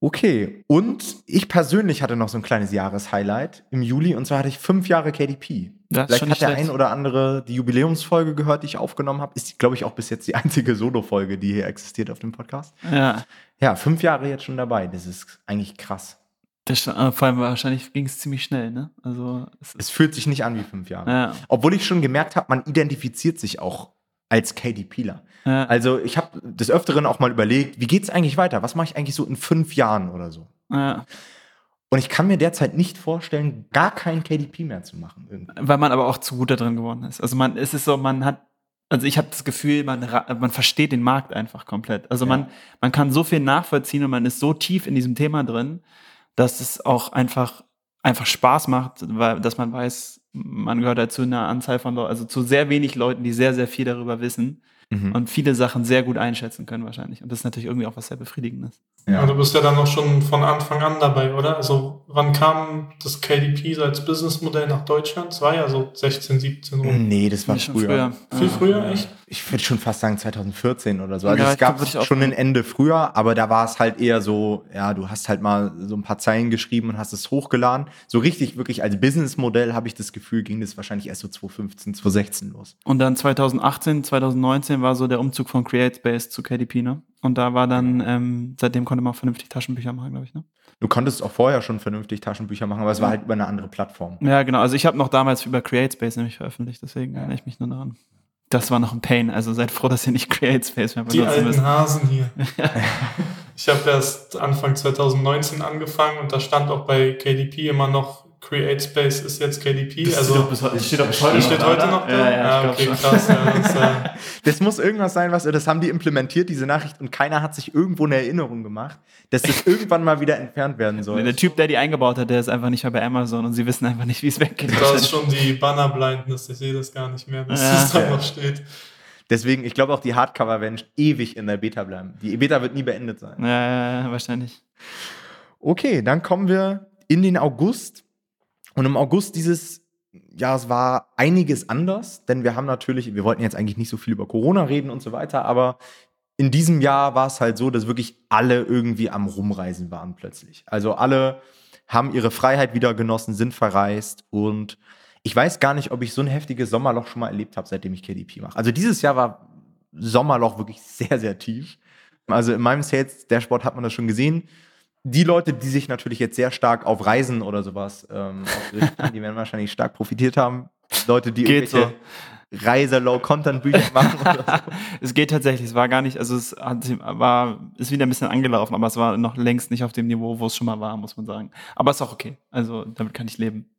[0.00, 4.48] Okay, und ich persönlich hatte noch so ein kleines Jahreshighlight im Juli und zwar hatte
[4.48, 5.72] ich fünf Jahre KDP.
[5.88, 9.32] Das Vielleicht hat der ein oder andere die Jubiläumsfolge gehört, die ich aufgenommen habe.
[9.36, 12.74] Ist, glaube ich, auch bis jetzt die einzige Solo-Folge, die hier existiert auf dem Podcast.
[12.90, 13.24] Ja.
[13.58, 14.86] Ja, fünf Jahre jetzt schon dabei.
[14.86, 16.18] Das ist eigentlich krass.
[16.66, 18.90] Das, äh, vor allem wahrscheinlich ging es ziemlich schnell, ne?
[19.02, 21.10] Also es, es, fühlt sich nicht an wie fünf Jahre.
[21.10, 21.32] Ja.
[21.48, 23.92] Obwohl ich schon gemerkt habe, man identifiziert sich auch
[24.28, 25.22] als KDPler.
[25.44, 25.64] Ja.
[25.66, 28.62] Also ich habe des Öfteren auch mal überlegt, wie geht es eigentlich weiter?
[28.62, 30.48] Was mache ich eigentlich so in fünf Jahren oder so?
[30.70, 31.06] Ja.
[31.88, 35.28] Und ich kann mir derzeit nicht vorstellen, gar kein KDP mehr zu machen.
[35.30, 35.52] Irgendwie.
[35.60, 37.20] Weil man aber auch zu gut da drin geworden ist.
[37.20, 38.42] Also man, es ist so, man hat
[38.88, 42.10] also ich habe das Gefühl, man, man versteht den Markt einfach komplett.
[42.10, 42.28] Also ja.
[42.28, 45.82] man, man kann so viel nachvollziehen und man ist so tief in diesem Thema drin,
[46.36, 47.64] dass es auch einfach,
[48.02, 52.10] einfach Spaß macht, weil, dass man weiß, man gehört dazu halt einer Anzahl von Leuten,
[52.10, 55.12] also zu sehr wenig Leuten, die sehr, sehr viel darüber wissen mhm.
[55.12, 57.22] und viele Sachen sehr gut einschätzen können wahrscheinlich.
[57.22, 58.80] Und das ist natürlich irgendwie auch was sehr Befriedigendes.
[59.08, 59.20] Ja.
[59.20, 61.56] ja, du bist ja dann noch schon von Anfang an dabei, oder?
[61.56, 65.32] Also wann kam das KDP als Businessmodell nach Deutschland?
[65.32, 67.06] Es war ja so 16, 17 rum.
[67.08, 68.12] Nee, das war nee, früher.
[68.30, 68.38] früher.
[68.38, 69.08] Viel früher, echt?
[69.28, 71.26] Ich würde schon fast sagen 2014 oder so.
[71.26, 74.64] Also ja, es gab schon ein Ende früher, aber da war es halt eher so,
[74.72, 77.88] ja, du hast halt mal so ein paar Zeilen geschrieben und hast es hochgeladen.
[78.06, 81.94] So richtig wirklich als Businessmodell habe ich das Gefühl, ging das wahrscheinlich erst so 2015,
[81.94, 82.76] 2016 los.
[82.84, 87.02] Und dann 2018, 2019 war so der Umzug von CreateSpace zu KDP, ne?
[87.22, 90.34] Und da war dann, ähm, seitdem konnte man auch vernünftig Taschenbücher machen, glaube ich.
[90.34, 90.44] Ne?
[90.78, 93.68] Du konntest auch vorher schon vernünftig Taschenbücher machen, aber es war halt über eine andere
[93.68, 94.18] Plattform.
[94.20, 94.60] Ja, genau.
[94.60, 97.20] Also ich habe noch damals über CreateSpace nämlich veröffentlicht, deswegen ja.
[97.20, 97.96] erinnere ich mich nur daran.
[98.50, 99.30] Das war noch ein Pain.
[99.30, 101.14] Also seid froh, dass ihr nicht CreateSpace mehr benutzt.
[101.14, 101.60] Die alten müsst.
[101.62, 102.30] Hasen hier.
[103.56, 109.22] ich habe erst Anfang 2019 angefangen und da stand auch bei KDP immer noch CreateSpace
[109.22, 110.04] ist jetzt KDP.
[110.04, 112.16] Das also steht doch bis, steht doch bis heute, steht noch, heute noch da.
[112.16, 113.28] Ja, ja, ah, okay, krass.
[113.28, 114.08] Ja, das, äh
[114.44, 117.74] das, muss irgendwas sein, was das haben die implementiert, diese Nachricht, und keiner hat sich
[117.74, 118.98] irgendwo eine Erinnerung gemacht,
[119.30, 121.24] dass das irgendwann mal wieder entfernt werden soll.
[121.24, 123.66] Der Typ, der die eingebaut hat, der ist einfach nicht mehr bei Amazon und sie
[123.66, 124.70] wissen einfach nicht, wie es weggeht.
[124.80, 127.72] Da ist schon die Banner-Blindness, ich sehe das gar nicht mehr, dass ja.
[127.72, 128.62] das da noch steht.
[129.28, 132.14] Deswegen, ich glaube auch, die Hardcover werden ewig in der Beta bleiben.
[132.22, 133.34] Die Beta wird nie beendet sein.
[133.40, 134.62] Ja, ja, wahrscheinlich.
[135.58, 138.05] Okay, dann kommen wir in den August.
[138.76, 139.82] Und im August dieses
[140.30, 144.12] Jahres war einiges anders, denn wir haben natürlich, wir wollten jetzt eigentlich nicht so viel
[144.12, 145.78] über Corona reden und so weiter, aber
[146.36, 150.64] in diesem Jahr war es halt so, dass wirklich alle irgendwie am Rumreisen waren plötzlich.
[150.66, 151.40] Also alle
[151.88, 154.78] haben ihre Freiheit wieder genossen, sind verreist und
[155.22, 157.94] ich weiß gar nicht, ob ich so ein heftiges Sommerloch schon mal erlebt habe, seitdem
[157.94, 158.56] ich KDP mache.
[158.56, 159.48] Also dieses Jahr war
[159.92, 161.78] Sommerloch wirklich sehr, sehr tief.
[162.26, 164.48] Also in meinem Sales, der Sport hat man das schon gesehen
[165.08, 168.42] die Leute, die sich natürlich jetzt sehr stark auf Reisen oder sowas ähm,
[168.72, 170.68] ausrichten, die werden wahrscheinlich stark profitiert haben.
[171.06, 171.92] Leute, die geht so.
[172.52, 174.20] Reise-Low-Content-Bücher machen.
[174.20, 174.72] Oder so.
[175.00, 178.28] es geht tatsächlich, es war gar nicht, also es hat, war, ist wieder ein bisschen
[178.28, 180.96] angelaufen, aber es war noch längst nicht auf dem Niveau, wo es schon mal war,
[180.96, 181.50] muss man sagen.
[181.76, 182.38] Aber es ist auch okay.
[182.50, 183.70] Also damit kann ich leben.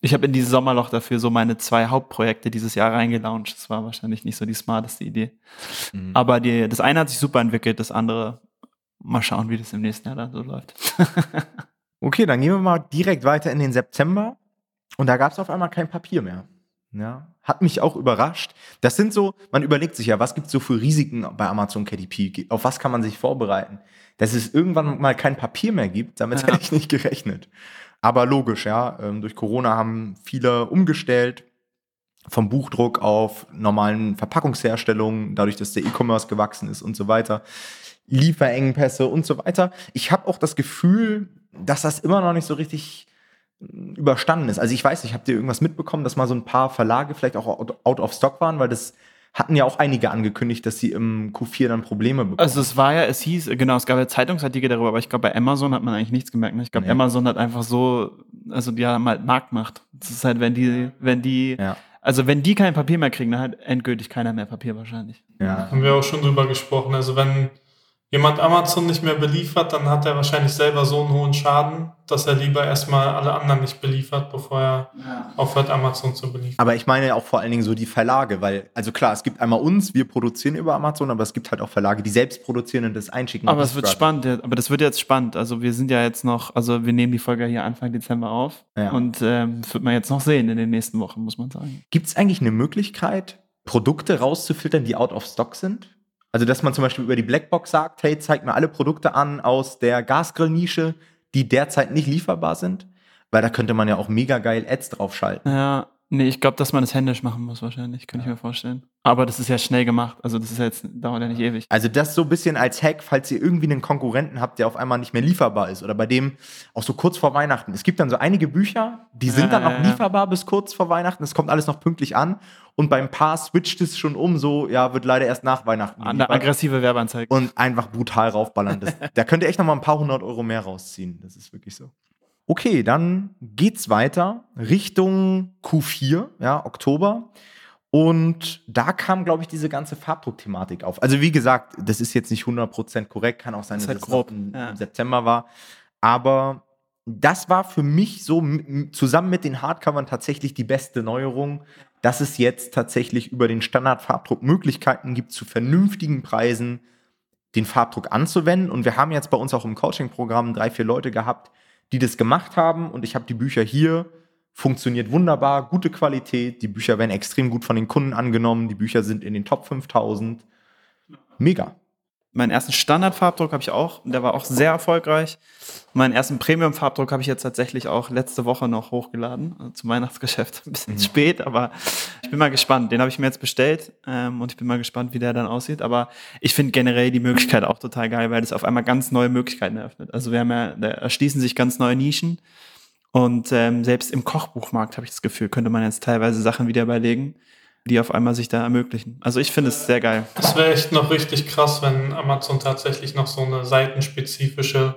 [0.00, 3.54] Ich habe in dieses Sommerloch dafür so meine zwei Hauptprojekte dieses Jahr reingelauncht.
[3.56, 5.32] Das war wahrscheinlich nicht so die smarteste Idee.
[5.92, 6.12] Mhm.
[6.14, 8.40] Aber die, das eine hat sich super entwickelt, das andere
[9.02, 10.74] mal schauen, wie das im nächsten Jahr dann so läuft.
[12.00, 14.36] okay, dann gehen wir mal direkt weiter in den September.
[14.96, 16.44] Und da gab es auf einmal kein Papier mehr.
[16.92, 18.52] Ja, hat mich auch überrascht.
[18.80, 21.84] Das sind so, man überlegt sich ja, was gibt es so für Risiken bei Amazon
[21.84, 22.46] KDP?
[22.48, 23.78] Auf was kann man sich vorbereiten?
[24.16, 26.48] Dass es irgendwann mal kein Papier mehr gibt, damit ja.
[26.48, 27.48] hätte ich nicht gerechnet.
[28.00, 28.98] Aber logisch, ja.
[29.00, 31.44] Ähm, durch Corona haben viele umgestellt
[32.30, 37.42] vom Buchdruck auf normalen Verpackungsherstellungen, dadurch, dass der E-Commerce gewachsen ist und so weiter.
[38.06, 39.72] Lieferengpässe und so weiter.
[39.92, 43.06] Ich habe auch das Gefühl, dass das immer noch nicht so richtig
[43.60, 44.58] überstanden ist.
[44.58, 47.36] Also ich weiß nicht, habt ihr irgendwas mitbekommen, dass mal so ein paar Verlage vielleicht
[47.36, 47.46] auch
[47.84, 48.94] out of stock waren, weil das
[49.32, 52.40] hatten ja auch einige angekündigt, dass sie im Q4 dann Probleme bekommen.
[52.40, 55.28] Also es war ja, es hieß, genau, es gab ja Zeitungsartikel darüber, aber ich glaube,
[55.28, 56.56] bei Amazon hat man eigentlich nichts gemerkt.
[56.56, 56.62] Ne?
[56.62, 56.90] Ich glaube, nee.
[56.90, 59.82] Amazon hat einfach so, also die haben halt Marktmacht.
[59.92, 61.76] Das ist halt, wenn die, wenn die, ja.
[62.00, 65.22] Also wenn die kein Papier mehr kriegen, dann hat endgültig keiner mehr Papier wahrscheinlich.
[65.38, 65.70] Ja.
[65.70, 66.94] Haben wir auch schon drüber gesprochen.
[66.94, 67.50] Also wenn
[68.12, 72.26] jemand Amazon nicht mehr beliefert, dann hat er wahrscheinlich selber so einen hohen Schaden, dass
[72.26, 75.32] er lieber erstmal alle anderen nicht beliefert, bevor er ja.
[75.36, 76.56] aufhört, Amazon zu beliefern.
[76.58, 79.40] Aber ich meine auch vor allen Dingen so die Verlage, weil, also klar, es gibt
[79.40, 82.84] einmal uns, wir produzieren über Amazon, aber es gibt halt auch Verlage, die selbst produzieren
[82.84, 83.48] und das einschicken.
[83.48, 85.36] Aber es wird spannend, aber das wird jetzt spannend.
[85.36, 88.64] Also wir sind ja jetzt noch, also wir nehmen die Folge hier Anfang Dezember auf
[88.76, 88.90] ja.
[88.90, 91.84] und ähm, das wird man jetzt noch sehen in den nächsten Wochen, muss man sagen.
[91.90, 95.90] Gibt es eigentlich eine Möglichkeit, Produkte rauszufiltern, die out of stock sind?
[96.32, 99.40] Also, dass man zum Beispiel über die Blackbox sagt, hey, zeig mir alle Produkte an
[99.40, 100.94] aus der Gasgrillnische,
[101.34, 102.86] die derzeit nicht lieferbar sind.
[103.30, 105.50] Weil da könnte man ja auch mega geil Ads draufschalten.
[105.50, 108.32] Ja, Nee, ich glaube, dass man das händisch machen muss wahrscheinlich, könnte ja.
[108.32, 108.82] ich mir vorstellen.
[109.04, 111.66] Aber das ist ja schnell gemacht, also das ist ja jetzt, dauert ja nicht ewig.
[111.68, 114.76] Also das so ein bisschen als Hack, falls ihr irgendwie einen Konkurrenten habt, der auf
[114.76, 116.32] einmal nicht mehr lieferbar ist oder bei dem
[116.74, 117.72] auch so kurz vor Weihnachten.
[117.72, 120.88] Es gibt dann so einige Bücher, die sind ja, dann ja, lieferbar bis kurz vor
[120.88, 122.40] Weihnachten, es kommt alles noch pünktlich an
[122.74, 126.02] und beim Paar switcht es schon um, so, ja, wird leider erst nach Weihnachten.
[126.02, 127.32] Eine aggressive Werbeanzeige.
[127.32, 128.80] Und einfach brutal raufballern.
[128.80, 131.52] Das, da könnt ihr echt noch mal ein paar hundert Euro mehr rausziehen, das ist
[131.52, 131.92] wirklich so.
[132.50, 137.30] Okay, dann geht's weiter Richtung Q4, ja, Oktober.
[137.90, 141.00] Und da kam, glaube ich, diese ganze Farbdruckthematik auf.
[141.00, 144.02] Also wie gesagt, das ist jetzt nicht 100% korrekt, kann auch sein, dass halt es
[144.02, 144.32] grob.
[144.32, 144.74] Im, ja.
[144.74, 145.46] September war.
[146.00, 146.64] Aber
[147.06, 148.42] das war für mich so
[148.90, 151.62] zusammen mit den Hardcovern tatsächlich die beste Neuerung,
[152.02, 156.80] dass es jetzt tatsächlich über den Standardfarbdruck Möglichkeiten gibt, zu vernünftigen Preisen
[157.54, 158.72] den Farbdruck anzuwenden.
[158.72, 161.52] Und wir haben jetzt bei uns auch im Coaching-Programm drei, vier Leute gehabt,
[161.92, 164.06] die das gemacht haben und ich habe die Bücher hier.
[164.52, 166.62] Funktioniert wunderbar, gute Qualität.
[166.62, 168.68] Die Bücher werden extrem gut von den Kunden angenommen.
[168.68, 170.44] Die Bücher sind in den Top 5000.
[171.38, 171.76] Mega.
[172.32, 175.38] Meinen ersten Standardfarbdruck habe ich auch, der war auch sehr erfolgreich.
[175.94, 180.62] Meinen ersten Premium-Farbdruck habe ich jetzt tatsächlich auch letzte Woche noch hochgeladen, also zum Weihnachtsgeschäft.
[180.66, 181.00] Ein bisschen mhm.
[181.00, 181.72] spät, aber
[182.22, 182.92] ich bin mal gespannt.
[182.92, 185.48] Den habe ich mir jetzt bestellt ähm, und ich bin mal gespannt, wie der dann
[185.48, 185.82] aussieht.
[185.82, 186.08] Aber
[186.40, 189.76] ich finde generell die Möglichkeit auch total geil, weil das auf einmal ganz neue Möglichkeiten
[189.76, 190.14] eröffnet.
[190.14, 192.40] Also wir haben ja, da erschließen sich ganz neue Nischen.
[193.10, 196.82] Und ähm, selbst im Kochbuchmarkt habe ich das Gefühl, könnte man jetzt teilweise Sachen wieder
[196.82, 197.34] überlegen
[197.90, 199.18] die auf einmal sich da ermöglichen.
[199.20, 200.24] Also ich finde es sehr geil.
[200.36, 204.96] Das wäre echt noch richtig krass, wenn Amazon tatsächlich noch so eine seitenspezifische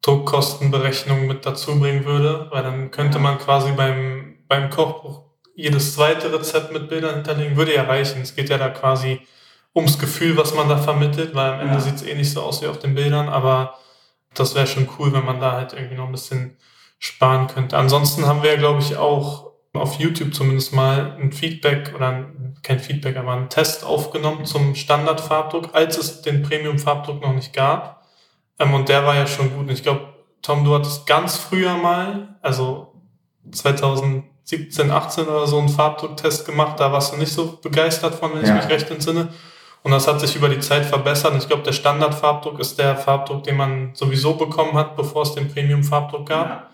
[0.00, 5.22] Druckkostenberechnung mit dazu bringen würde, weil dann könnte man quasi beim, beim Kochbuch
[5.54, 8.22] jedes zweite Rezept mit Bildern hinterlegen, würde ja reichen.
[8.22, 9.20] Es geht ja da quasi
[9.74, 11.80] ums Gefühl, was man da vermittelt, weil am Ende ja.
[11.80, 13.78] sieht es eh nicht so aus wie auf den Bildern, aber
[14.32, 16.56] das wäre schon cool, wenn man da halt irgendwie noch ein bisschen
[16.98, 17.76] sparen könnte.
[17.76, 19.43] Ansonsten haben wir ja, glaube ich, auch
[19.74, 22.26] auf YouTube zumindest mal ein Feedback oder
[22.62, 28.06] kein Feedback, aber einen Test aufgenommen zum Standardfarbdruck, als es den Premium-Farbdruck noch nicht gab.
[28.58, 29.60] Ähm, und der war ja schon gut.
[29.60, 32.92] Und ich glaube, Tom, du hattest ganz früher mal, also
[33.50, 36.78] 2017, 18 oder so einen Farbdrucktest gemacht.
[36.78, 38.56] Da warst du nicht so begeistert von, wenn ja.
[38.56, 39.28] ich mich recht entsinne.
[39.82, 41.32] Und das hat sich über die Zeit verbessert.
[41.32, 45.34] Und ich glaube, der Standardfarbdruck ist der Farbdruck, den man sowieso bekommen hat, bevor es
[45.34, 46.48] den Premium-Farbdruck gab.
[46.48, 46.70] Ja.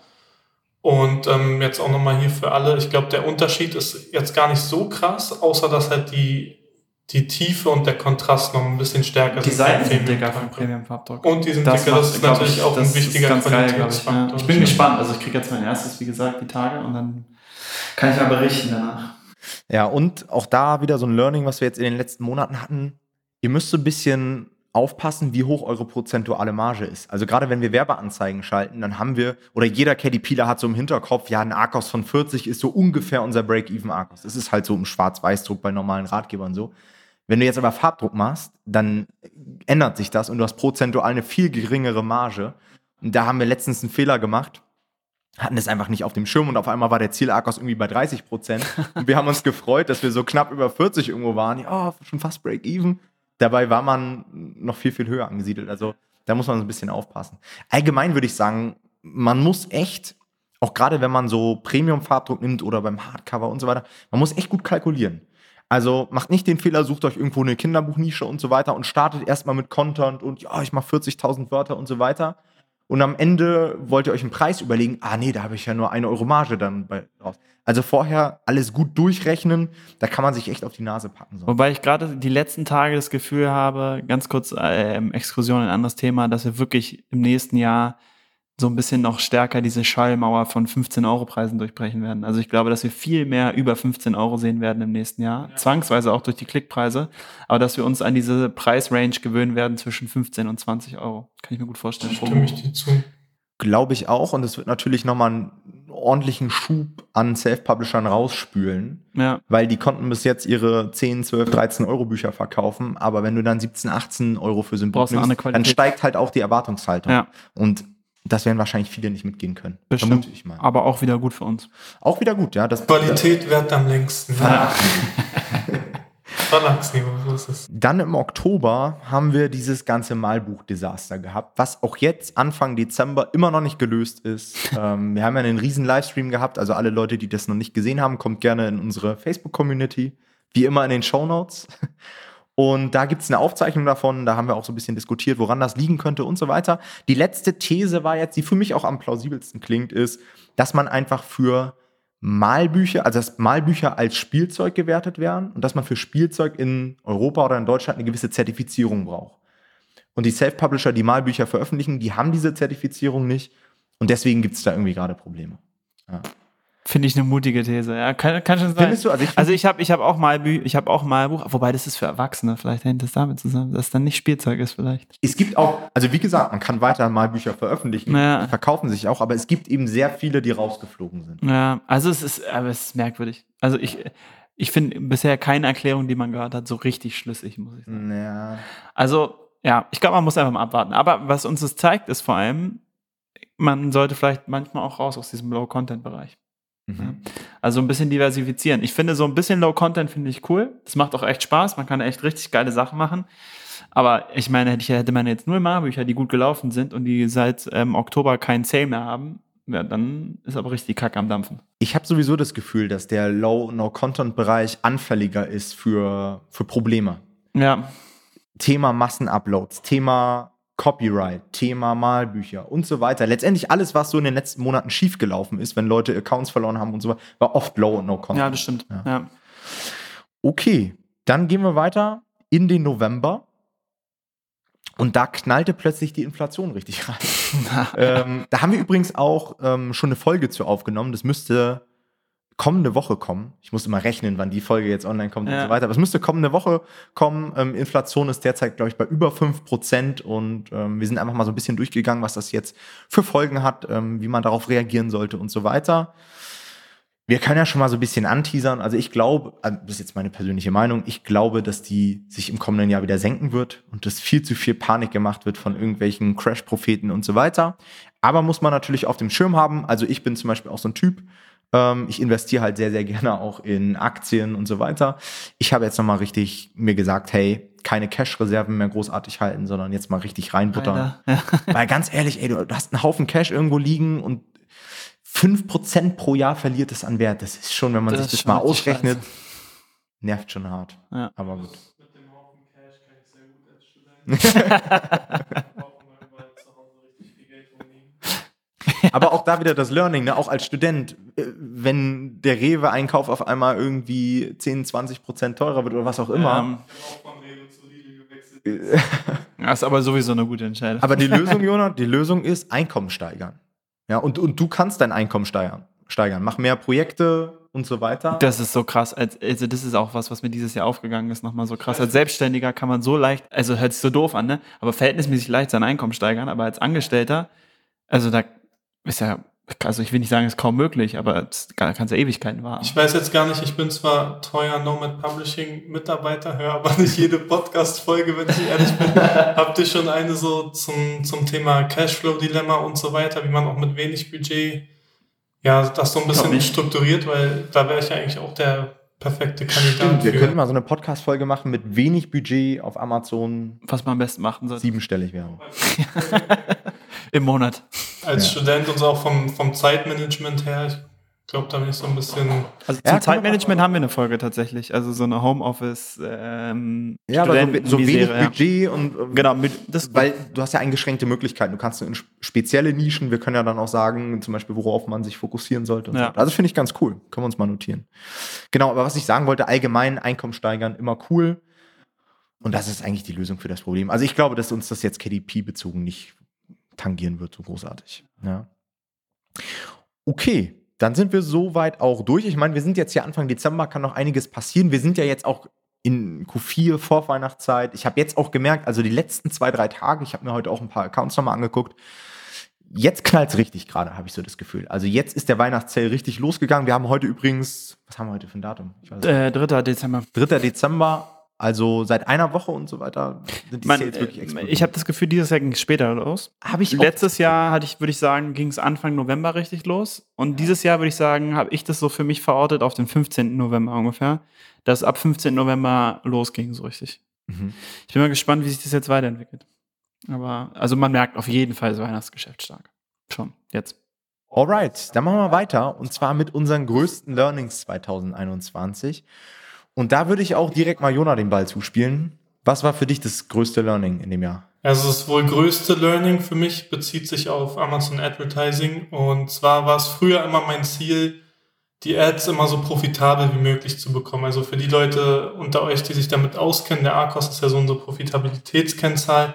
[0.81, 4.49] Und ähm, jetzt auch nochmal hier für alle, ich glaube, der Unterschied ist jetzt gar
[4.49, 6.57] nicht so krass, außer dass halt die,
[7.11, 9.51] die Tiefe und der Kontrast noch ein bisschen stärker die sind.
[9.51, 11.23] Die Seiten sind dicker vom Premium-Farbdruck.
[11.23, 14.25] Und die sind das dicker, das ist natürlich ich, auch ein wichtiger Qualitätsfaktor.
[14.25, 14.37] Ich, ja.
[14.37, 17.25] ich bin gespannt, also ich kriege jetzt mein erstes, wie gesagt, die Tage und dann
[17.95, 19.15] kann ich mal berichten danach.
[19.69, 22.59] Ja, und auch da wieder so ein Learning, was wir jetzt in den letzten Monaten
[22.59, 22.99] hatten.
[23.41, 27.09] Ihr müsst so ein bisschen aufpassen, wie hoch eure prozentuale Marge ist.
[27.11, 30.75] Also gerade wenn wir Werbeanzeigen schalten, dann haben wir, oder jeder KDPler hat so im
[30.75, 34.21] Hinterkopf, ja, ein Arkos von 40 ist so ungefähr unser Break-Even Arkos.
[34.21, 36.71] Das ist halt so im Schwarz-Weiß-Druck bei normalen Ratgebern so.
[37.27, 39.07] Wenn du jetzt aber Farbdruck machst, dann
[39.65, 42.53] ändert sich das und du hast prozentual eine viel geringere Marge.
[43.01, 44.61] Und da haben wir letztens einen Fehler gemacht.
[45.37, 47.87] hatten es einfach nicht auf dem Schirm und auf einmal war der Ziel-Arkos irgendwie bei
[47.87, 48.65] 30 Prozent.
[48.95, 51.59] Und wir haben uns gefreut, dass wir so knapp über 40 irgendwo waren.
[51.59, 52.99] Ja, oh, schon fast Break-Even.
[53.41, 55.67] Dabei war man noch viel, viel höher angesiedelt.
[55.67, 57.39] Also da muss man so ein bisschen aufpassen.
[57.69, 60.15] Allgemein würde ich sagen, man muss echt,
[60.59, 64.37] auch gerade wenn man so Premium-Farbdruck nimmt oder beim Hardcover und so weiter, man muss
[64.37, 65.21] echt gut kalkulieren.
[65.69, 69.27] Also macht nicht den Fehler, sucht euch irgendwo eine Kinderbuchnische und so weiter und startet
[69.27, 72.35] erstmal mit Content und ja, ich mache 40.000 Wörter und so weiter
[72.85, 75.73] und am Ende wollt ihr euch einen Preis überlegen, ah nee, da habe ich ja
[75.73, 77.39] nur eine Euro Marge dann bei raus.
[77.63, 79.69] Also vorher alles gut durchrechnen,
[79.99, 81.39] da kann man sich echt auf die Nase packen.
[81.39, 81.47] So.
[81.47, 85.95] Wobei ich gerade die letzten Tage das Gefühl habe, ganz kurz äh, Exkursion, ein anderes
[85.95, 87.97] Thema, dass wir wirklich im nächsten Jahr
[88.61, 92.23] so ein bisschen noch stärker diese Schallmauer von 15 Euro Preisen durchbrechen werden.
[92.23, 95.49] Also ich glaube, dass wir viel mehr über 15 Euro sehen werden im nächsten Jahr,
[95.49, 95.55] ja.
[95.55, 97.09] zwangsweise auch durch die Klickpreise,
[97.47, 101.31] aber dass wir uns an diese Preisrange gewöhnen werden zwischen 15 und 20 Euro.
[101.41, 102.13] Kann ich mir gut vorstellen.
[102.13, 103.03] Stimme ich dir zu.
[103.57, 105.51] Glaube ich auch und es wird natürlich nochmal einen
[105.93, 109.39] ordentlichen Schub an Self-Publishern rausspülen, ja.
[109.47, 113.43] weil die konnten bis jetzt ihre 10, 12, 13 Euro Bücher verkaufen, aber wenn du
[113.43, 117.11] dann 17, 18 Euro für Symbol nimmst, dann steigt halt auch die Erwartungshaltung.
[117.11, 117.27] Ja.
[117.53, 117.83] Und
[118.23, 119.79] das werden wahrscheinlich viele nicht mitgehen können.
[119.89, 120.27] Bestimmt.
[120.31, 120.57] Ich mal.
[120.59, 121.69] Aber auch wieder gut für uns.
[121.99, 122.67] Auch wieder gut, ja.
[122.67, 124.35] Das, Qualität wird am längsten.
[126.51, 127.67] Verlagsniveau, so ist es.
[127.71, 133.51] Dann im Oktober haben wir dieses ganze Malbuch-Desaster gehabt, was auch jetzt Anfang Dezember immer
[133.51, 134.57] noch nicht gelöst ist.
[134.77, 137.73] ähm, wir haben ja einen riesen Livestream gehabt, also alle Leute, die das noch nicht
[137.73, 140.17] gesehen haben, kommt gerne in unsere Facebook-Community.
[140.53, 141.69] Wie immer in den Show Notes.
[142.55, 145.39] Und da gibt es eine Aufzeichnung davon, da haben wir auch so ein bisschen diskutiert,
[145.39, 146.81] woran das liegen könnte und so weiter.
[147.07, 150.19] Die letzte These war jetzt, die für mich auch am plausibelsten klingt, ist,
[150.57, 151.75] dass man einfach für
[152.21, 157.43] Malbücher, also dass Malbücher als Spielzeug gewertet werden und dass man für Spielzeug in Europa
[157.43, 159.39] oder in Deutschland eine gewisse Zertifizierung braucht.
[160.13, 163.51] Und die Self-Publisher, die Malbücher veröffentlichen, die haben diese Zertifizierung nicht
[163.99, 165.57] und deswegen gibt es da irgendwie gerade Probleme.
[166.07, 166.21] Ja.
[166.83, 167.95] Finde ich eine mutige These.
[167.95, 168.77] Ja, kann, kann schon sein.
[168.77, 169.11] Findest du?
[169.11, 171.85] Also ich, also ich habe ich hab auch Malbü ich habe auch Malbuch, wobei das
[171.85, 172.57] ist für Erwachsene.
[172.57, 175.15] Vielleicht hängt das damit zusammen, dass es dann nicht Spielzeug ist vielleicht.
[175.21, 178.47] Es gibt auch, also wie gesagt, man kann weiter Malbücher veröffentlichen, ja.
[178.47, 181.43] verkaufen sich auch, aber es gibt eben sehr viele, die rausgeflogen sind.
[181.43, 183.45] Ja, also es ist, aber es ist merkwürdig.
[183.59, 184.03] Also ich,
[184.55, 188.11] ich finde bisher keine Erklärung, die man gehört hat, so richtig schlüssig, muss ich sagen.
[188.11, 188.57] Ja.
[188.95, 190.93] Also ja, ich glaube, man muss einfach mal abwarten.
[190.93, 192.79] Aber was uns das zeigt, ist vor allem,
[193.57, 196.37] man sollte vielleicht manchmal auch raus aus diesem Low-Content-Bereich.
[196.87, 197.21] Mhm.
[197.61, 198.83] Also ein bisschen diversifizieren.
[198.83, 200.73] Ich finde so ein bisschen Low Content finde ich cool.
[200.85, 201.77] Das macht auch echt Spaß.
[201.77, 203.25] Man kann echt richtig geile Sachen machen.
[203.91, 207.69] Aber ich meine, hätte man jetzt nur Marbücher, die gut gelaufen sind und die seit
[207.73, 211.59] ähm, Oktober keinen Sale mehr haben, ja, dann ist aber richtig Kack am Dampfen.
[211.79, 217.19] Ich habe sowieso das Gefühl, dass der Low-No-Content-Bereich anfälliger ist für, für Probleme.
[217.55, 217.89] Ja.
[218.57, 223.27] Thema Massenuploads, Thema Copyright, Thema Malbücher und so weiter.
[223.27, 226.93] Letztendlich alles, was so in den letzten Monaten schiefgelaufen ist, wenn Leute Accounts verloren haben
[226.93, 228.39] und so weiter, war oft low und no content.
[228.39, 228.85] Ja, das stimmt.
[228.89, 229.03] Ja.
[229.05, 229.29] Ja.
[230.41, 233.47] Okay, dann gehen wir weiter in den November.
[234.97, 237.17] Und da knallte plötzlich die Inflation richtig rein.
[237.97, 241.11] ähm, da haben wir übrigens auch ähm, schon eine Folge zu aufgenommen.
[241.11, 241.87] Das müsste
[242.61, 243.53] kommende Woche kommen.
[243.63, 245.55] Ich muss immer rechnen, wann die Folge jetzt online kommt ja.
[245.55, 245.85] und so weiter.
[245.85, 246.81] Aber es müsste kommende Woche
[247.15, 247.53] kommen.
[247.57, 251.43] Ähm, Inflation ist derzeit, glaube ich, bei über 5% und ähm, wir sind einfach mal
[251.43, 252.77] so ein bisschen durchgegangen, was das jetzt
[253.09, 256.13] für Folgen hat, ähm, wie man darauf reagieren sollte und so weiter.
[257.25, 258.79] Wir können ja schon mal so ein bisschen anteasern.
[258.79, 262.51] Also ich glaube, äh, das ist jetzt meine persönliche Meinung, ich glaube, dass die sich
[262.51, 265.73] im kommenden Jahr wieder senken wird und dass viel zu viel Panik gemacht wird von
[265.73, 267.75] irgendwelchen Crash-Propheten und so weiter.
[268.21, 269.83] Aber muss man natürlich auf dem Schirm haben.
[269.83, 271.23] Also ich bin zum Beispiel auch so ein Typ,
[272.07, 275.17] ich investiere halt sehr, sehr gerne auch in Aktien und so weiter.
[275.57, 280.09] Ich habe jetzt nochmal richtig mir gesagt, hey, keine Cash-Reserven mehr großartig halten, sondern jetzt
[280.09, 281.15] mal richtig reinbuttern.
[281.25, 281.43] Ja.
[281.67, 284.43] Weil ganz ehrlich, ey, du hast einen Haufen Cash irgendwo liegen und
[285.25, 287.41] 5% pro Jahr verliert es an Wert.
[287.41, 289.19] Das ist schon, wenn man das sich das mal ausrechnet,
[290.19, 290.97] nervt schon hart.
[291.11, 291.31] Ja.
[291.35, 291.69] Aber gut.
[291.97, 293.85] Mit dem Haufen Cash kann ich sehr gut als
[294.35, 295.45] Student.
[299.13, 300.35] Aber auch da wieder das Learning, ne?
[300.35, 301.15] auch als Student,
[301.57, 306.59] wenn der Rewe-Einkauf auf einmal irgendwie 10, 20 Prozent teurer wird oder was auch immer.
[306.59, 306.77] Ähm.
[309.57, 311.01] das ist aber sowieso eine gute Entscheidung.
[311.01, 313.59] Aber die Lösung, Jonah, die Lösung ist Einkommen steigern.
[314.07, 315.85] Ja, und, und du kannst dein Einkommen steigern.
[316.07, 316.43] steigern.
[316.43, 318.37] Mach mehr Projekte und so weiter.
[318.39, 319.13] Das ist so krass.
[319.13, 321.99] Also, das ist auch was, was mir dieses Jahr aufgegangen ist, nochmal so krass.
[321.99, 324.59] Als Selbstständiger kann man so leicht, also hört sich so doof an, ne?
[324.79, 326.49] Aber verhältnismäßig leicht sein Einkommen steigern.
[326.49, 327.49] Aber als Angestellter,
[328.07, 328.43] also da
[329.05, 329.39] ist ja,
[329.83, 332.83] also ich will nicht sagen, es ist kaum möglich, aber es kann ja Ewigkeiten warten.
[332.83, 337.17] Ich weiß jetzt gar nicht, ich bin zwar treuer Nomad Publishing Mitarbeiter, höre aber nicht
[337.17, 339.15] jede Podcast-Folge, wenn ich ehrlich bin.
[339.15, 343.77] Habt ihr schon eine so zum, zum Thema Cashflow-Dilemma und so weiter, wie man auch
[343.77, 344.83] mit wenig Budget
[345.61, 349.65] Ja, das so ein bisschen strukturiert, weil da wäre ich ja eigentlich auch der perfekte
[349.65, 349.95] Kandidat.
[349.95, 353.79] Stimmt, wir könnten mal so eine Podcast-Folge machen mit wenig Budget auf Amazon.
[353.83, 354.81] Was man am besten machen sollte.
[354.81, 355.59] Siebenstellig wäre.
[357.31, 357.83] Im Monat.
[358.23, 358.51] Als ja.
[358.51, 362.15] Student und so auch vom, vom Zeitmanagement her, ich glaube, da bin ich so ein
[362.15, 362.49] bisschen.
[362.87, 364.93] Also zum ja, Zeitmanagement haben wir eine Folge tatsächlich.
[364.93, 366.17] Also so eine Homeoffice.
[366.23, 368.29] Ähm, ja, aber so, so wenig.
[368.29, 369.19] Budget und.
[369.19, 369.55] Ähm, genau,
[369.89, 371.73] das, weil du hast ja eingeschränkte Möglichkeiten.
[371.73, 375.25] Du kannst in spezielle Nischen, wir können ja dann auch sagen, zum Beispiel, worauf man
[375.25, 376.11] sich fokussieren sollte.
[376.11, 376.31] Ja.
[376.33, 376.39] So.
[376.39, 377.19] Also finde ich ganz cool.
[377.31, 378.05] Können wir uns mal notieren.
[378.71, 381.61] Genau, aber was ich sagen wollte, allgemein Einkommen steigern, immer cool.
[382.59, 384.09] Und das ist eigentlich die Lösung für das Problem.
[384.09, 386.35] Also ich glaube, dass uns das jetzt KDP-bezogen nicht
[387.01, 388.23] tangieren wird, so großartig.
[388.43, 388.67] Ja.
[390.25, 392.45] Okay, dann sind wir soweit auch durch.
[392.45, 394.91] Ich meine, wir sind jetzt hier Anfang Dezember, kann noch einiges passieren.
[394.91, 395.67] Wir sind ja jetzt auch
[396.03, 397.93] in Q4 vor Weihnachtszeit.
[397.95, 400.69] Ich habe jetzt auch gemerkt, also die letzten zwei, drei Tage, ich habe mir heute
[400.69, 401.99] auch ein paar Accounts nochmal angeguckt.
[402.93, 404.87] Jetzt knallt es richtig gerade, habe ich so das Gefühl.
[404.89, 406.87] Also jetzt ist der Weihnachtszell richtig losgegangen.
[406.87, 408.93] Wir haben heute übrigens, was haben wir heute für ein Datum?
[409.23, 409.81] Äh, 3.
[409.81, 410.23] Dezember.
[410.33, 410.59] 3.
[410.59, 411.40] Dezember.
[411.61, 414.73] Also seit einer Woche und so weiter sind die Man, Sales wirklich äh, explodiert.
[414.73, 416.51] Ich habe das Gefühl, dieses Jahr ging es später los.
[416.63, 420.25] Habe ich Letztes Jahr hatte ich, würde ich sagen, ging es Anfang November richtig los.
[420.35, 423.05] Und dieses Jahr würde ich sagen, habe ich das so für mich verortet auf den
[423.05, 423.55] 15.
[423.57, 424.41] November ungefähr,
[424.85, 425.53] dass ab 15.
[425.53, 427.21] November losging so richtig.
[427.45, 427.75] Mhm.
[428.07, 429.67] Ich bin mal gespannt, wie sich das jetzt weiterentwickelt.
[430.29, 432.89] Aber also man merkt auf jeden Fall das Weihnachtsgeschäft stark.
[433.31, 434.01] Schon jetzt.
[434.49, 439.23] Alright, dann machen wir weiter und zwar mit unseren größten Learnings 2021.
[439.93, 442.39] Und da würde ich auch direkt mal Jona den Ball zuspielen.
[442.63, 444.69] Was war für dich das größte Learning in dem Jahr?
[444.83, 449.09] Also das wohl größte Learning für mich bezieht sich auf Amazon Advertising.
[449.09, 451.41] Und zwar war es früher immer mein Ziel,
[452.03, 454.45] die Ads immer so profitabel wie möglich zu bekommen.
[454.45, 457.77] Also für die Leute unter euch, die sich damit auskennen, der ARCOS ist ja so
[457.77, 459.53] unsere Profitabilitätskennzahl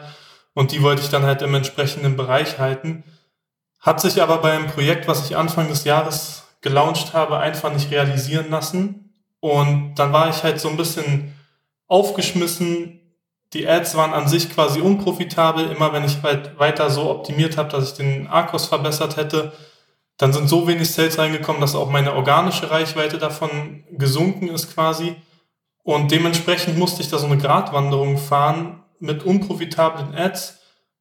[0.55, 3.03] und die wollte ich dann halt im entsprechenden Bereich halten.
[3.81, 7.91] Hat sich aber bei einem Projekt, was ich Anfang des Jahres gelauncht habe, einfach nicht
[7.91, 9.06] realisieren lassen.
[9.41, 11.35] Und dann war ich halt so ein bisschen
[11.87, 13.01] aufgeschmissen.
[13.53, 15.71] Die Ads waren an sich quasi unprofitabel.
[15.71, 19.53] Immer wenn ich halt weiter so optimiert habe, dass ich den Arcos verbessert hätte,
[20.17, 25.17] dann sind so wenig Sales reingekommen, dass auch meine organische Reichweite davon gesunken ist quasi.
[25.83, 30.59] Und dementsprechend musste ich da so eine Gratwanderung fahren mit unprofitablen Ads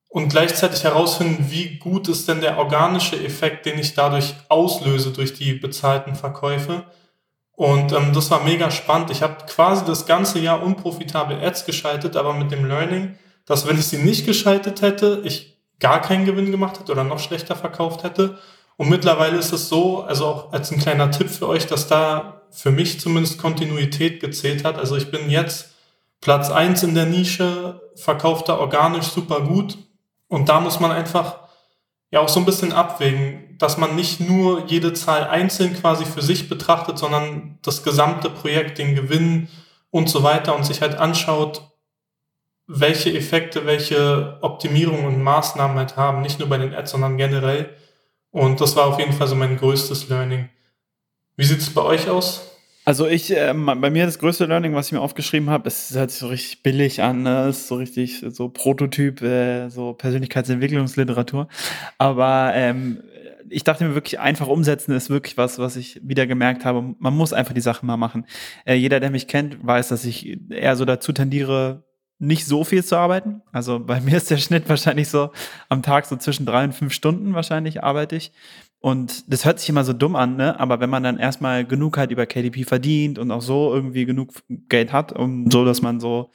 [0.09, 5.33] und gleichzeitig herausfinden, wie gut ist denn der organische Effekt, den ich dadurch auslöse durch
[5.33, 6.86] die bezahlten Verkäufe.
[7.56, 9.12] Und ähm, das war mega spannend.
[9.12, 13.78] Ich habe quasi das ganze Jahr unprofitabel Ads geschaltet, aber mit dem Learning, dass wenn
[13.78, 18.03] ich sie nicht geschaltet hätte, ich gar keinen Gewinn gemacht hätte oder noch schlechter verkauft
[18.03, 18.38] hätte.
[18.78, 22.41] Und mittlerweile ist es so, also auch als ein kleiner Tipp für euch, dass da
[22.51, 24.78] für mich zumindest Kontinuität gezählt hat.
[24.78, 25.74] Also ich bin jetzt
[26.22, 29.78] Platz eins in der Nische, verkauft da organisch super gut.
[30.28, 31.39] Und da muss man einfach
[32.12, 36.22] ja auch so ein bisschen abwägen, dass man nicht nur jede Zahl einzeln quasi für
[36.22, 39.47] sich betrachtet, sondern das gesamte Projekt, den Gewinn
[39.91, 41.62] und so weiter und sich halt anschaut,
[42.68, 47.70] welche Effekte, welche Optimierungen und Maßnahmen halt haben, nicht nur bei den Ads, sondern generell.
[48.32, 50.49] Und das war auf jeden Fall so mein größtes Learning.
[51.38, 52.51] Wie sieht es bei euch aus?
[52.86, 56.12] Also ich, äh, bei mir das größte Learning, was ich mir aufgeschrieben habe, es hört
[56.12, 57.49] sich so richtig billig an, ne?
[57.49, 61.47] ist so richtig so Prototyp, äh, so Persönlichkeitsentwicklungsliteratur.
[61.97, 63.01] Aber ähm,
[63.50, 66.96] ich dachte mir wirklich, einfach umsetzen ist wirklich was, was ich wieder gemerkt habe.
[67.00, 68.26] Man muss einfach die Sachen mal machen.
[68.66, 71.84] Äh, jeder, der mich kennt, weiß, dass ich eher so dazu tendiere,
[72.18, 73.41] nicht so viel zu arbeiten.
[73.52, 75.32] Also bei mir ist der Schnitt wahrscheinlich so
[75.70, 78.32] am Tag so zwischen drei und fünf Stunden wahrscheinlich arbeite ich.
[78.80, 80.60] Und das hört sich immer so dumm an, ne?
[80.60, 84.34] Aber wenn man dann erstmal genug halt über KDP verdient und auch so irgendwie genug
[84.70, 86.32] Geld hat, um so, dass man so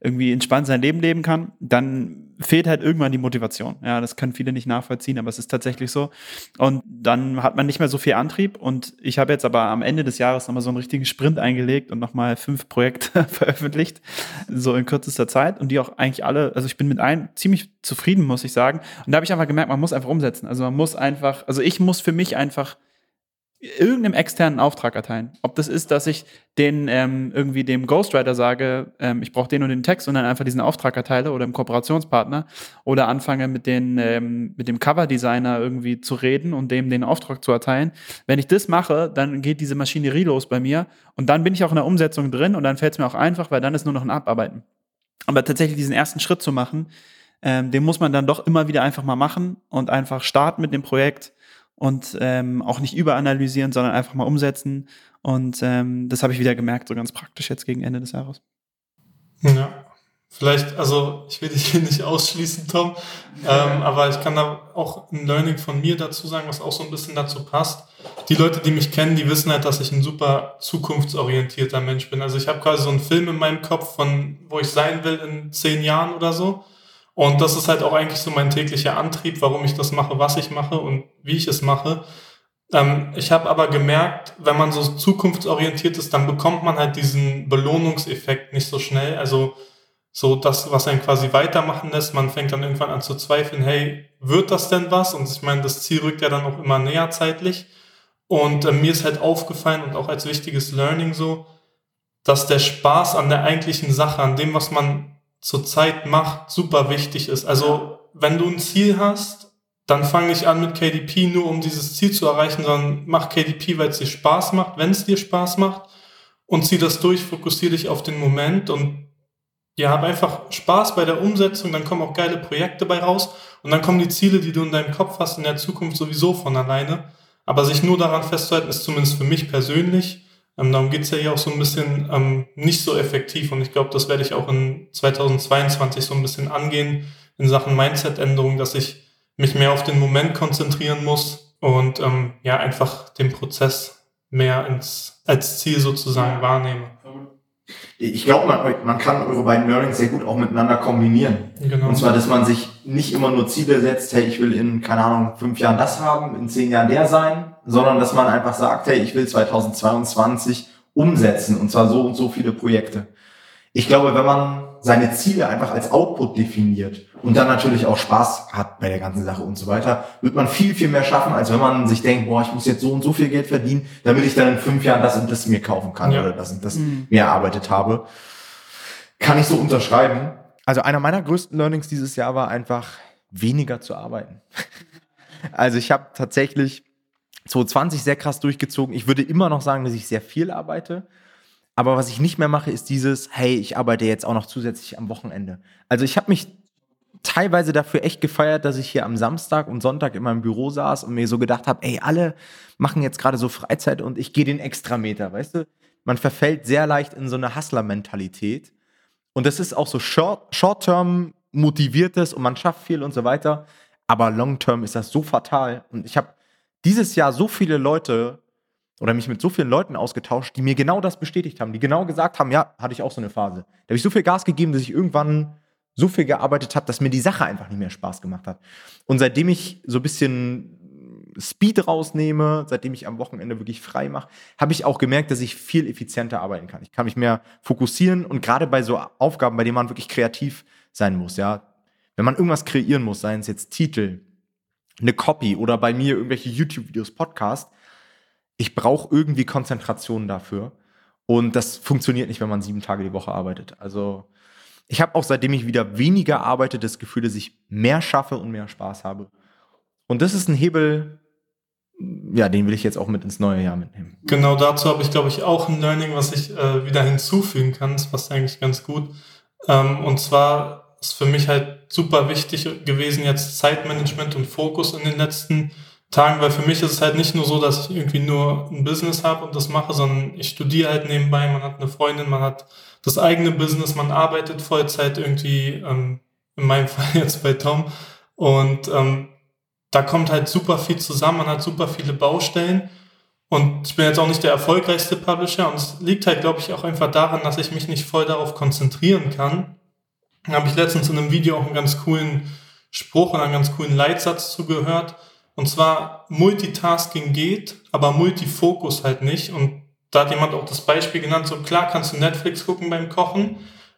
[0.00, 3.76] irgendwie entspannt sein Leben leben kann, dann fehlt halt irgendwann die Motivation.
[3.82, 6.10] Ja, das können viele nicht nachvollziehen, aber es ist tatsächlich so.
[6.58, 8.56] Und dann hat man nicht mehr so viel Antrieb.
[8.56, 11.90] Und ich habe jetzt aber am Ende des Jahres nochmal so einen richtigen Sprint eingelegt
[11.90, 14.00] und nochmal fünf Projekte veröffentlicht,
[14.48, 15.60] so in kürzester Zeit.
[15.60, 18.80] Und die auch eigentlich alle, also ich bin mit allen ziemlich zufrieden, muss ich sagen.
[19.06, 20.46] Und da habe ich einfach gemerkt, man muss einfach umsetzen.
[20.46, 22.76] Also man muss einfach, also ich muss für mich einfach
[23.64, 25.32] irgendeinem externen Auftrag erteilen.
[25.42, 26.24] Ob das ist, dass ich
[26.58, 30.24] den ähm, irgendwie dem Ghostwriter sage, ähm, ich brauche den und den Text und dann
[30.24, 32.46] einfach diesen Auftrag erteile oder dem Kooperationspartner
[32.84, 37.42] oder anfange mit, den, ähm, mit dem Coverdesigner irgendwie zu reden und dem den Auftrag
[37.42, 37.92] zu erteilen.
[38.26, 40.86] Wenn ich das mache, dann geht diese Maschinerie los bei mir
[41.16, 43.14] und dann bin ich auch in der Umsetzung drin und dann fällt es mir auch
[43.14, 44.62] einfach, weil dann ist nur noch ein Abarbeiten.
[45.26, 46.88] Aber tatsächlich diesen ersten Schritt zu machen,
[47.40, 50.72] ähm, den muss man dann doch immer wieder einfach mal machen und einfach starten mit
[50.72, 51.33] dem Projekt
[51.84, 54.88] und ähm, auch nicht überanalysieren, sondern einfach mal umsetzen.
[55.20, 58.40] Und ähm, das habe ich wieder gemerkt, so ganz praktisch jetzt gegen Ende des Jahres.
[59.42, 59.84] Ja,
[60.36, 62.96] Vielleicht, also ich will dich hier nicht ausschließen, Tom,
[63.46, 66.82] ähm, aber ich kann da auch ein Learning von mir dazu sagen, was auch so
[66.82, 67.88] ein bisschen dazu passt.
[68.28, 72.20] Die Leute, die mich kennen, die wissen halt, dass ich ein super zukunftsorientierter Mensch bin.
[72.20, 75.20] Also ich habe quasi so einen Film in meinem Kopf, von wo ich sein will
[75.20, 76.64] in zehn Jahren oder so.
[77.14, 80.36] Und das ist halt auch eigentlich so mein täglicher Antrieb, warum ich das mache, was
[80.36, 82.04] ich mache und wie ich es mache.
[82.72, 87.48] Ähm, ich habe aber gemerkt, wenn man so zukunftsorientiert ist, dann bekommt man halt diesen
[87.48, 89.16] Belohnungseffekt nicht so schnell.
[89.16, 89.54] Also
[90.10, 92.14] so das, was einen quasi weitermachen lässt.
[92.14, 95.12] Man fängt dann irgendwann an zu zweifeln, hey, wird das denn was?
[95.12, 97.66] Und ich meine, das Ziel rückt ja dann auch immer näher zeitlich.
[98.28, 101.46] Und äh, mir ist halt aufgefallen und auch als wichtiges Learning so,
[102.24, 105.13] dass der Spaß an der eigentlichen Sache, an dem, was man
[105.44, 107.44] zurzeit macht, super wichtig ist.
[107.44, 109.52] Also wenn du ein Ziel hast,
[109.86, 113.76] dann fang nicht an mit KDP nur, um dieses Ziel zu erreichen, sondern mach KDP,
[113.76, 115.82] weil es dir Spaß macht, wenn es dir Spaß macht
[116.46, 119.08] und zieh das durch, fokussiere dich auf den Moment und
[119.76, 123.70] ja, hab einfach Spaß bei der Umsetzung, dann kommen auch geile Projekte bei raus und
[123.70, 126.56] dann kommen die Ziele, die du in deinem Kopf hast, in der Zukunft sowieso von
[126.56, 127.12] alleine.
[127.44, 130.24] Aber sich nur daran festzuhalten, ist zumindest für mich persönlich,
[130.56, 133.72] ähm, darum geht's ja hier auch so ein bisschen ähm, nicht so effektiv und ich
[133.72, 137.06] glaube, das werde ich auch in 2022 so ein bisschen angehen
[137.38, 139.02] in Sachen Mindset-Änderung, dass ich
[139.36, 145.22] mich mehr auf den Moment konzentrieren muss und ähm, ja, einfach den Prozess mehr ins,
[145.26, 146.94] als Ziel sozusagen wahrnehme
[147.98, 151.52] ich glaube, man, man kann eure beiden Learnings sehr gut auch miteinander kombinieren.
[151.60, 151.88] Genau.
[151.88, 155.04] Und zwar, dass man sich nicht immer nur Ziele setzt, hey, ich will in, keine
[155.04, 158.86] Ahnung, fünf Jahren das haben, in zehn Jahren der sein, sondern dass man einfach sagt,
[158.86, 163.08] hey, ich will 2022 umsetzen und zwar so und so viele Projekte.
[163.72, 168.52] Ich glaube, wenn man seine Ziele einfach als Output definiert und dann natürlich auch Spaß
[168.52, 171.50] hat bei der ganzen Sache und so weiter, wird man viel, viel mehr schaffen, als
[171.50, 174.24] wenn man sich denkt, boah, ich muss jetzt so und so viel Geld verdienen, damit
[174.24, 176.20] ich dann in fünf Jahren das und das mir kaufen kann ja.
[176.20, 177.06] oder das und das mhm.
[177.10, 178.06] mir erarbeitet habe.
[179.18, 180.32] Kann ich so unterschreiben.
[180.66, 182.90] Also einer meiner größten Learnings dieses Jahr war einfach
[183.30, 184.40] weniger zu arbeiten.
[185.52, 186.84] also ich habe tatsächlich
[187.48, 188.94] 2020 sehr krass durchgezogen.
[188.94, 191.06] Ich würde immer noch sagen, dass ich sehr viel arbeite.
[191.76, 194.98] Aber was ich nicht mehr mache, ist dieses, hey, ich arbeite jetzt auch noch zusätzlich
[194.98, 195.58] am Wochenende.
[195.88, 196.48] Also ich habe mich
[197.22, 201.04] teilweise dafür echt gefeiert, dass ich hier am Samstag und Sonntag in meinem Büro saß
[201.04, 202.34] und mir so gedacht habe, ey, alle
[202.78, 205.66] machen jetzt gerade so Freizeit und ich gehe den Extrameter, weißt du?
[206.04, 208.72] Man verfällt sehr leicht in so eine Hustler-Mentalität.
[209.32, 213.66] Und das ist auch so short-term motiviertes und man schafft viel und so weiter.
[214.06, 215.84] Aber long-term ist das so fatal.
[215.90, 216.28] Und ich habe
[216.84, 218.42] dieses Jahr so viele Leute
[219.00, 222.06] oder mich mit so vielen Leuten ausgetauscht, die mir genau das bestätigt haben, die genau
[222.06, 223.62] gesagt haben, ja, hatte ich auch so eine Phase.
[223.62, 225.56] Da habe ich so viel Gas gegeben, dass ich irgendwann
[225.94, 228.60] so viel gearbeitet habe, dass mir die Sache einfach nicht mehr Spaß gemacht hat.
[229.06, 230.78] Und seitdem ich so ein bisschen
[231.38, 234.28] Speed rausnehme, seitdem ich am Wochenende wirklich frei mache,
[234.58, 236.82] habe ich auch gemerkt, dass ich viel effizienter arbeiten kann.
[236.82, 240.64] Ich kann mich mehr fokussieren und gerade bei so Aufgaben, bei denen man wirklich kreativ
[240.92, 241.74] sein muss, ja,
[242.16, 244.20] wenn man irgendwas kreieren muss, seien es jetzt Titel,
[245.00, 247.70] eine Copy oder bei mir irgendwelche YouTube-Videos, Podcast,
[248.56, 250.72] ich brauche irgendwie Konzentration dafür.
[251.26, 253.80] Und das funktioniert nicht, wenn man sieben Tage die Woche arbeitet.
[253.80, 254.28] Also
[254.86, 258.50] ich habe auch seitdem ich wieder weniger arbeite, das Gefühl, dass ich mehr schaffe und
[258.50, 259.30] mehr Spaß habe.
[260.06, 261.20] Und das ist ein Hebel,
[262.34, 264.18] ja, den will ich jetzt auch mit ins neue Jahr mitnehmen.
[264.24, 267.92] Genau dazu habe ich, glaube ich, auch ein Learning, was ich äh, wieder hinzufügen kann.
[267.92, 269.08] Das passt eigentlich ganz gut.
[269.66, 275.04] Ähm, und zwar ist für mich halt super wichtig gewesen, jetzt Zeitmanagement und Fokus in
[275.04, 275.70] den letzten
[276.10, 278.84] Tagen, weil für mich ist es halt nicht nur so, dass ich irgendwie nur ein
[278.84, 282.40] Business habe und das mache, sondern ich studiere halt nebenbei, man hat eine Freundin, man
[282.40, 282.66] hat
[283.02, 286.20] das eigene Business, man arbeitet Vollzeit irgendwie, ähm,
[286.56, 287.86] in meinem Fall jetzt bei Tom.
[288.36, 289.28] Und ähm,
[289.90, 292.88] da kommt halt super viel zusammen, man hat super viele Baustellen.
[293.50, 296.72] Und ich bin jetzt auch nicht der erfolgreichste Publisher und es liegt halt, glaube ich,
[296.72, 299.76] auch einfach daran, dass ich mich nicht voll darauf konzentrieren kann.
[300.48, 302.50] Habe ich letztens in einem Video auch einen ganz coolen
[302.90, 305.16] Spruch und einen ganz coolen Leitsatz zugehört.
[305.54, 309.50] Und zwar Multitasking geht, aber Multifokus halt nicht.
[309.50, 313.08] Und da hat jemand auch das Beispiel genannt, so klar kannst du Netflix gucken beim
[313.08, 313.56] Kochen,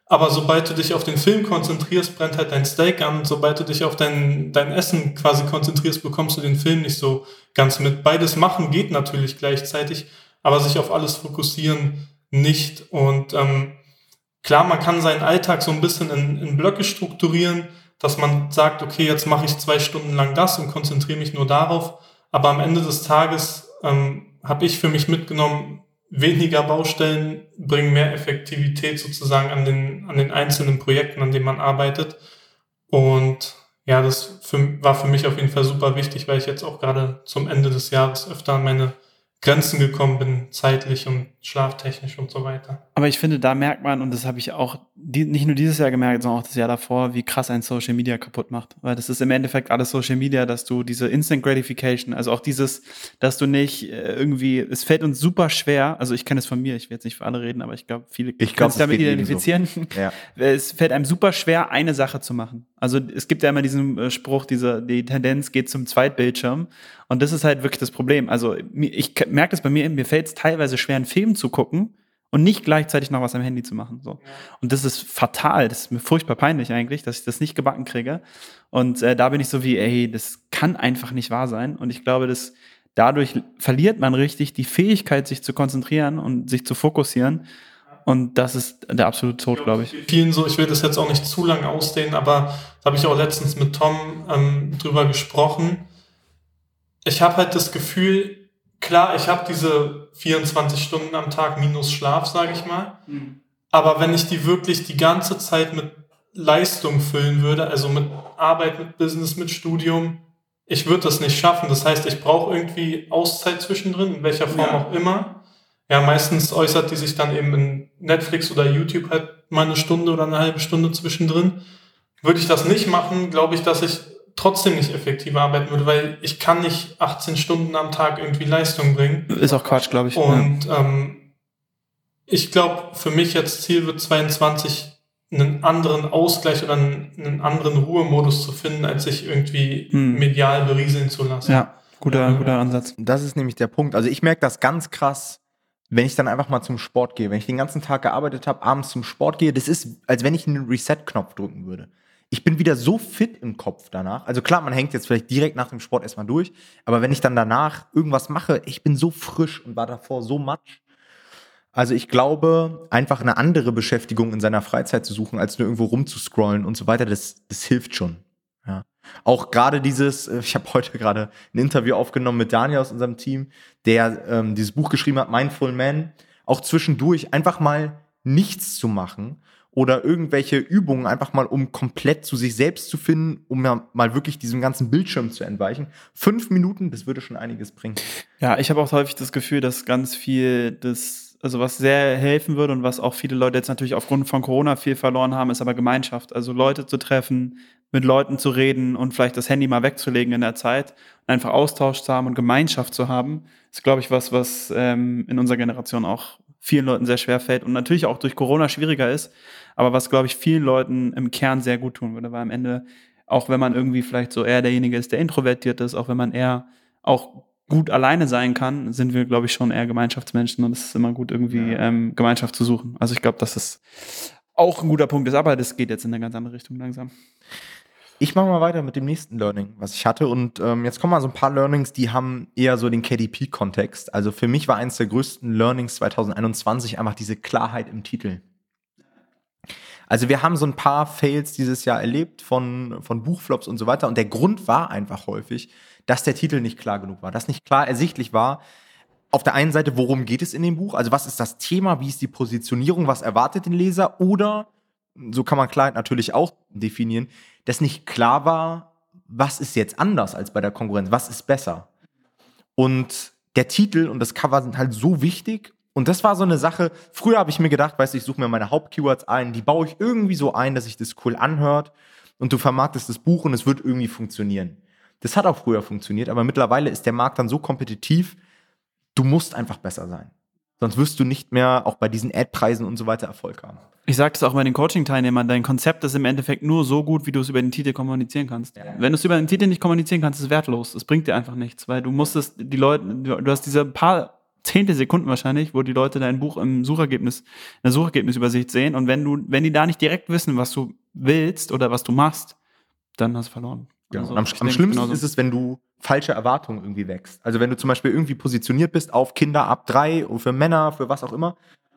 [0.08, 3.24] aber sobald du dich auf den Film konzentrierst, brennt halt dein Steak an.
[3.24, 7.26] Sobald du dich auf dein, dein Essen quasi konzentrierst, bekommst du den Film nicht so
[7.54, 8.04] ganz mit.
[8.04, 10.06] Beides machen geht natürlich gleichzeitig,
[10.44, 12.92] aber sich auf alles fokussieren nicht.
[12.92, 13.72] Und ähm,
[14.46, 17.68] klar, man kann seinen Alltag so ein bisschen in, in Blöcke strukturieren,
[17.98, 21.46] dass man sagt, okay, jetzt mache ich zwei Stunden lang das und konzentriere mich nur
[21.46, 21.98] darauf.
[22.30, 28.12] Aber am Ende des Tages ähm, habe ich für mich mitgenommen, weniger Baustellen bringen mehr
[28.12, 32.16] Effektivität sozusagen an den, an den einzelnen Projekten, an denen man arbeitet.
[32.88, 36.62] Und ja, das für, war für mich auf jeden Fall super wichtig, weil ich jetzt
[36.62, 38.92] auch gerade zum Ende des Jahres öfter an meine
[39.42, 42.88] Grenzen gekommen bin, zeitlich und schlaftechnisch und so weiter.
[42.96, 45.78] Aber ich finde, da merkt man, und das habe ich auch die, nicht nur dieses
[45.78, 48.74] Jahr gemerkt, sondern auch das Jahr davor, wie krass ein Social Media kaputt macht.
[48.80, 52.40] Weil das ist im Endeffekt alles Social Media, dass du diese Instant Gratification, also auch
[52.40, 52.82] dieses,
[53.20, 56.60] dass du nicht äh, irgendwie, es fällt uns super schwer, also ich kenne es von
[56.60, 58.80] mir, ich will jetzt nicht für alle reden, aber ich glaube, viele ich können sich
[58.80, 59.66] damit identifizieren.
[59.66, 59.82] So.
[59.96, 60.12] Ja.
[60.34, 62.66] Es fällt einem super schwer, eine Sache zu machen.
[62.78, 66.66] Also es gibt ja immer diesen äh, Spruch, diese, die Tendenz geht zum Zweitbildschirm.
[67.08, 68.28] Und das ist halt wirklich das Problem.
[68.28, 71.94] Also ich merke das bei mir, mir fällt es teilweise schwer, einen Film zu gucken
[72.30, 74.00] und nicht gleichzeitig noch was am Handy zu machen.
[74.02, 74.18] So.
[74.60, 77.84] Und das ist fatal, das ist mir furchtbar peinlich eigentlich, dass ich das nicht gebacken
[77.84, 78.20] kriege.
[78.70, 81.76] Und äh, da bin ich so wie, ey, das kann einfach nicht wahr sein.
[81.76, 82.52] Und ich glaube, dass
[82.94, 87.46] dadurch verliert man richtig die Fähigkeit, sich zu konzentrieren und sich zu fokussieren.
[88.04, 89.94] Und das ist der absolute Tod, glaube ich.
[90.06, 93.06] Vielen so, ich will das jetzt auch nicht zu lang ausdehnen, aber da habe ich
[93.06, 95.86] auch letztens mit Tom ähm, drüber gesprochen.
[97.04, 98.45] Ich habe halt das Gefühl,
[98.86, 102.98] klar, ich habe diese 24 Stunden am Tag minus Schlaf, sage ich mal.
[103.06, 103.40] Mhm.
[103.70, 105.90] Aber wenn ich die wirklich die ganze Zeit mit
[106.32, 108.04] Leistung füllen würde, also mit
[108.36, 110.18] Arbeit, mit Business, mit Studium,
[110.66, 111.68] ich würde das nicht schaffen.
[111.68, 114.78] Das heißt, ich brauche irgendwie Auszeit zwischendrin, in welcher Form ja.
[114.78, 115.44] auch immer.
[115.88, 120.12] Ja, meistens äußert die sich dann eben in Netflix oder YouTube halt mal eine Stunde
[120.12, 121.62] oder eine halbe Stunde zwischendrin.
[122.22, 124.00] Würde ich das nicht machen, glaube ich, dass ich
[124.36, 128.94] trotzdem nicht effektiv arbeiten würde, weil ich kann nicht 18 Stunden am Tag irgendwie Leistung
[128.94, 129.26] bringen.
[129.28, 130.16] Ist auch Quatsch, glaube ich.
[130.16, 130.78] Und ja.
[130.78, 131.32] ähm,
[132.26, 134.92] ich glaube, für mich jetzt Ziel wird 22
[135.32, 140.14] einen anderen Ausgleich oder einen, einen anderen Ruhemodus zu finden, als sich irgendwie hm.
[140.14, 141.50] medial berieseln zu lassen.
[141.50, 142.94] Ja, guter, guter Ansatz.
[142.98, 143.94] Das ist nämlich der Punkt.
[143.94, 145.40] Also ich merke das ganz krass
[145.88, 148.62] wenn ich dann einfach mal zum Sport gehe, wenn ich den ganzen Tag gearbeitet habe,
[148.62, 151.88] abends zum Sport gehe, das ist, als wenn ich einen Reset-Knopf drücken würde.
[152.36, 154.26] Ich bin wieder so fit im Kopf danach.
[154.26, 156.52] Also klar, man hängt jetzt vielleicht direkt nach dem Sport erstmal durch,
[156.84, 160.38] aber wenn ich dann danach irgendwas mache, ich bin so frisch und war davor so
[160.38, 160.82] matsch.
[161.72, 165.86] Also ich glaube, einfach eine andere Beschäftigung in seiner Freizeit zu suchen, als nur irgendwo
[165.86, 168.16] rumzuscrollen und so weiter, das, das hilft schon.
[168.66, 168.82] Ja.
[169.24, 173.16] Auch gerade dieses, äh, ich habe heute gerade ein Interview aufgenommen mit Daniel aus unserem
[173.16, 173.50] Team,
[173.86, 176.12] der ähm, dieses Buch geschrieben hat, Mindful Man,
[176.44, 179.40] auch zwischendurch einfach mal nichts zu machen
[179.76, 184.14] oder irgendwelche Übungen einfach mal, um komplett zu sich selbst zu finden, um ja mal
[184.14, 185.88] wirklich diesem ganzen Bildschirm zu entweichen.
[186.14, 187.96] Fünf Minuten, das würde schon einiges bringen.
[188.40, 192.56] Ja, ich habe auch häufig das Gefühl, dass ganz viel das, also was sehr helfen
[192.56, 195.60] würde und was auch viele Leute jetzt natürlich aufgrund von Corona viel verloren haben, ist
[195.60, 196.34] aber Gemeinschaft.
[196.34, 197.58] Also Leute zu treffen,
[197.92, 200.92] mit Leuten zu reden und vielleicht das Handy mal wegzulegen in der Zeit
[201.26, 205.26] und einfach Austausch zu haben und Gemeinschaft zu haben, ist, glaube ich, was, was ähm,
[205.28, 209.08] in unserer Generation auch vielen Leuten sehr schwer fällt und natürlich auch durch Corona schwieriger
[209.08, 209.32] ist,
[209.76, 212.84] aber was, glaube ich, vielen Leuten im Kern sehr gut tun würde, weil am Ende,
[213.24, 216.32] auch wenn man irgendwie vielleicht so eher derjenige ist, der introvertiert ist, auch wenn man
[216.32, 216.66] eher
[217.02, 220.96] auch gut alleine sein kann, sind wir, glaube ich, schon eher Gemeinschaftsmenschen und es ist
[220.96, 222.96] immer gut, irgendwie ähm, Gemeinschaft zu suchen.
[222.98, 223.80] Also ich glaube, dass es
[224.54, 227.12] auch ein guter Punkt ist, aber das geht jetzt in eine ganz andere Richtung langsam.
[228.18, 230.26] Ich mache mal weiter mit dem nächsten Learning, was ich hatte.
[230.28, 234.14] Und ähm, jetzt kommen mal so ein paar Learnings, die haben eher so den KDP-Kontext.
[234.14, 238.40] Also für mich war eines der größten Learnings 2021 einfach diese Klarheit im Titel.
[240.06, 243.86] Also wir haben so ein paar Fails dieses Jahr erlebt von, von Buchflops und so
[243.86, 244.08] weiter.
[244.08, 245.70] Und der Grund war einfach häufig,
[246.06, 248.60] dass der Titel nicht klar genug war, dass nicht klar ersichtlich war,
[249.30, 250.94] auf der einen Seite, worum geht es in dem Buch?
[250.94, 252.00] Also was ist das Thema?
[252.00, 253.06] Wie ist die Positionierung?
[253.06, 254.20] Was erwartet den Leser?
[254.20, 254.68] Oder,
[255.32, 257.28] so kann man Klarheit natürlich auch definieren,
[257.64, 258.92] dass nicht klar war,
[259.28, 261.88] was ist jetzt anders als bei der Konkurrenz, was ist besser.
[262.74, 265.72] Und der Titel und das Cover sind halt so wichtig.
[265.94, 268.40] Und das war so eine Sache, früher habe ich mir gedacht, weißt du, ich suche
[268.40, 271.90] mir meine Hauptkeywords ein, die baue ich irgendwie so ein, dass sich das cool anhört
[272.38, 274.76] und du vermarktest das Buch und es wird irgendwie funktionieren.
[275.20, 278.36] Das hat auch früher funktioniert, aber mittlerweile ist der Markt dann so kompetitiv,
[279.14, 280.30] du musst einfach besser sein.
[280.78, 283.78] Sonst wirst du nicht mehr auch bei diesen Ad-Preisen und so weiter Erfolg haben.
[284.08, 287.26] Ich sage das auch bei den Coaching-Teilnehmern, dein Konzept ist im Endeffekt nur so gut,
[287.26, 288.76] wie du es über den Titel kommunizieren kannst.
[288.76, 288.84] Ja.
[288.98, 290.94] Wenn du es über den Titel nicht kommunizieren kannst, ist es wertlos.
[290.94, 294.94] Es bringt dir einfach nichts, weil du musstest die Leute, du hast diese paar zehnte
[294.94, 297.46] Sekunden wahrscheinlich, wo die Leute dein Buch im Suchergebnis, in
[297.84, 301.72] der Suchergebnisübersicht sehen und wenn du, wenn die da nicht direkt wissen, was du willst
[301.72, 302.56] oder was du machst,
[303.16, 303.88] dann hast du verloren.
[304.10, 304.22] Genau.
[304.22, 305.12] Also, am, am schlimmsten genauso.
[305.12, 307.44] ist es, wenn du falsche Erwartungen irgendwie wächst.
[307.44, 310.92] Also wenn du zum Beispiel irgendwie positioniert bist auf Kinder ab drei oder für Männer,
[310.92, 311.56] für was auch immer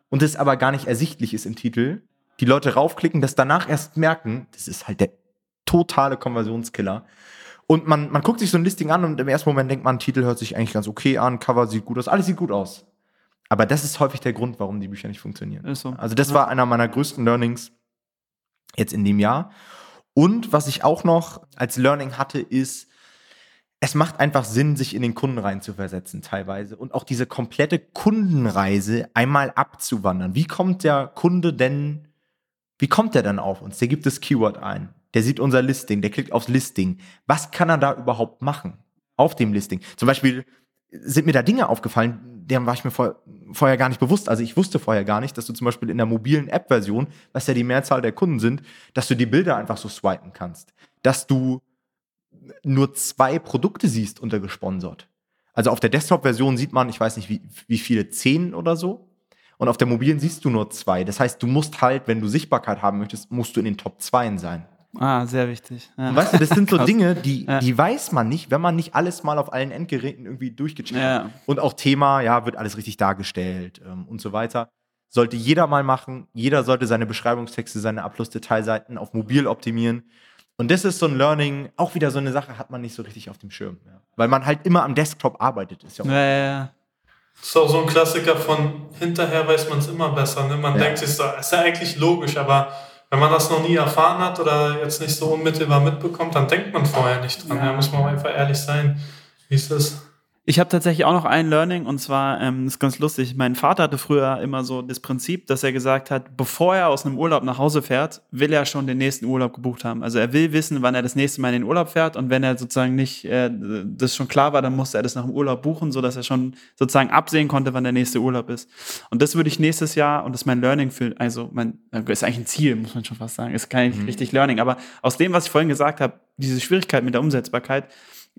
[0.10, 2.02] und es aber gar nicht ersichtlich ist im Titel,
[2.40, 5.12] die Leute raufklicken, das danach erst merken, das ist halt der
[5.66, 7.06] totale Konversionskiller.
[7.68, 10.00] Und man, man guckt sich so ein Listing an und im ersten Moment denkt man,
[10.00, 12.86] Titel hört sich eigentlich ganz okay an, Cover sieht gut aus, alles sieht gut aus.
[13.50, 15.76] Aber das ist häufig der Grund, warum die Bücher nicht funktionieren.
[15.76, 15.90] So.
[15.98, 17.72] Also das war einer meiner größten Learnings
[18.76, 19.52] jetzt in dem Jahr.
[20.14, 22.89] Und was ich auch noch als Learning hatte, ist,
[23.82, 29.10] es macht einfach Sinn, sich in den Kunden reinzuversetzen teilweise und auch diese komplette Kundenreise
[29.14, 30.36] einmal abzuwandern.
[30.36, 32.08] Wie kommt der Kunde denn,
[32.78, 33.78] wie kommt der dann auf uns?
[33.80, 37.00] Der gibt das Keyword ein, der sieht unser Listing, der klickt aufs Listing.
[37.26, 38.78] Was kann er da überhaupt machen
[39.16, 39.80] auf dem Listing?
[39.96, 40.46] Zum Beispiel
[40.92, 42.20] sind mir da Dinge aufgefallen,
[42.50, 43.22] deren war ich mir vor,
[43.54, 44.28] vorher gar nicht bewusst.
[44.28, 47.48] Also ich wusste vorher gar nicht, dass du zum Beispiel in der mobilen App-Version, was
[47.48, 48.64] ja die Mehrzahl der Kunden sind,
[48.94, 50.74] dass du die Bilder einfach so swipen kannst.
[51.04, 51.62] Dass du
[52.64, 55.08] nur zwei Produkte siehst unter gesponsert.
[55.54, 59.10] Also auf der Desktop-Version sieht man, ich weiß nicht, wie, wie viele, zehn oder so.
[59.58, 61.04] Und auf der mobilen siehst du nur zwei.
[61.04, 64.02] Das heißt, du musst halt, wenn du Sichtbarkeit haben möchtest, musst du in den Top
[64.02, 64.66] 2 sein.
[64.98, 65.92] Ah, sehr wichtig.
[65.98, 66.10] Ja.
[66.10, 67.60] Und weißt du, das sind so Dinge, die, ja.
[67.60, 71.26] die weiß man nicht, wenn man nicht alles mal auf allen Endgeräten irgendwie durchgecheckt ja.
[71.26, 71.32] hat.
[71.46, 74.70] Und auch Thema, ja, wird alles richtig dargestellt ähm, und so weiter.
[75.10, 76.28] Sollte jeder mal machen.
[76.34, 80.04] Jeder sollte seine Beschreibungstexte, seine Abschlussdetailseiten auf mobil optimieren.
[80.60, 83.02] Und das ist so ein Learning, auch wieder so eine Sache, hat man nicht so
[83.02, 83.78] richtig auf dem Schirm.
[83.86, 84.02] Ja.
[84.18, 85.86] Weil man halt immer am Desktop arbeitet.
[85.86, 86.70] Ist ja, auch ja, ja,
[87.40, 90.50] Das ist auch so ein Klassiker von hinterher weiß man es immer besser.
[90.50, 90.58] Ne?
[90.58, 90.82] Man ja.
[90.82, 92.74] denkt sich so, ist ja eigentlich logisch, aber
[93.10, 96.74] wenn man das noch nie erfahren hat oder jetzt nicht so unmittelbar mitbekommt, dann denkt
[96.74, 97.58] man vorher nicht dran.
[97.58, 97.68] Ja.
[97.68, 99.00] Da muss man einfach ehrlich sein.
[99.48, 100.09] Wie ist das?
[100.46, 103.36] Ich habe tatsächlich auch noch ein Learning und zwar, ähm, ist ganz lustig.
[103.36, 107.06] Mein Vater hatte früher immer so das Prinzip, dass er gesagt hat, bevor er aus
[107.06, 110.02] einem Urlaub nach Hause fährt, will er schon den nächsten Urlaub gebucht haben.
[110.02, 112.42] Also er will wissen, wann er das nächste Mal in den Urlaub fährt und wenn
[112.42, 113.52] er sozusagen nicht, äh,
[113.86, 116.24] das schon klar war, dann musste er das nach dem Urlaub buchen, so dass er
[116.24, 118.70] schon sozusagen absehen konnte, wann der nächste Urlaub ist.
[119.12, 121.78] Und das würde ich nächstes Jahr und das ist mein Learning für, also mein,
[122.08, 124.06] ist eigentlich ein Ziel, muss man schon fast sagen, ist kein mhm.
[124.06, 124.60] richtig Learning.
[124.60, 127.86] Aber aus dem, was ich vorhin gesagt habe, diese Schwierigkeit mit der Umsetzbarkeit,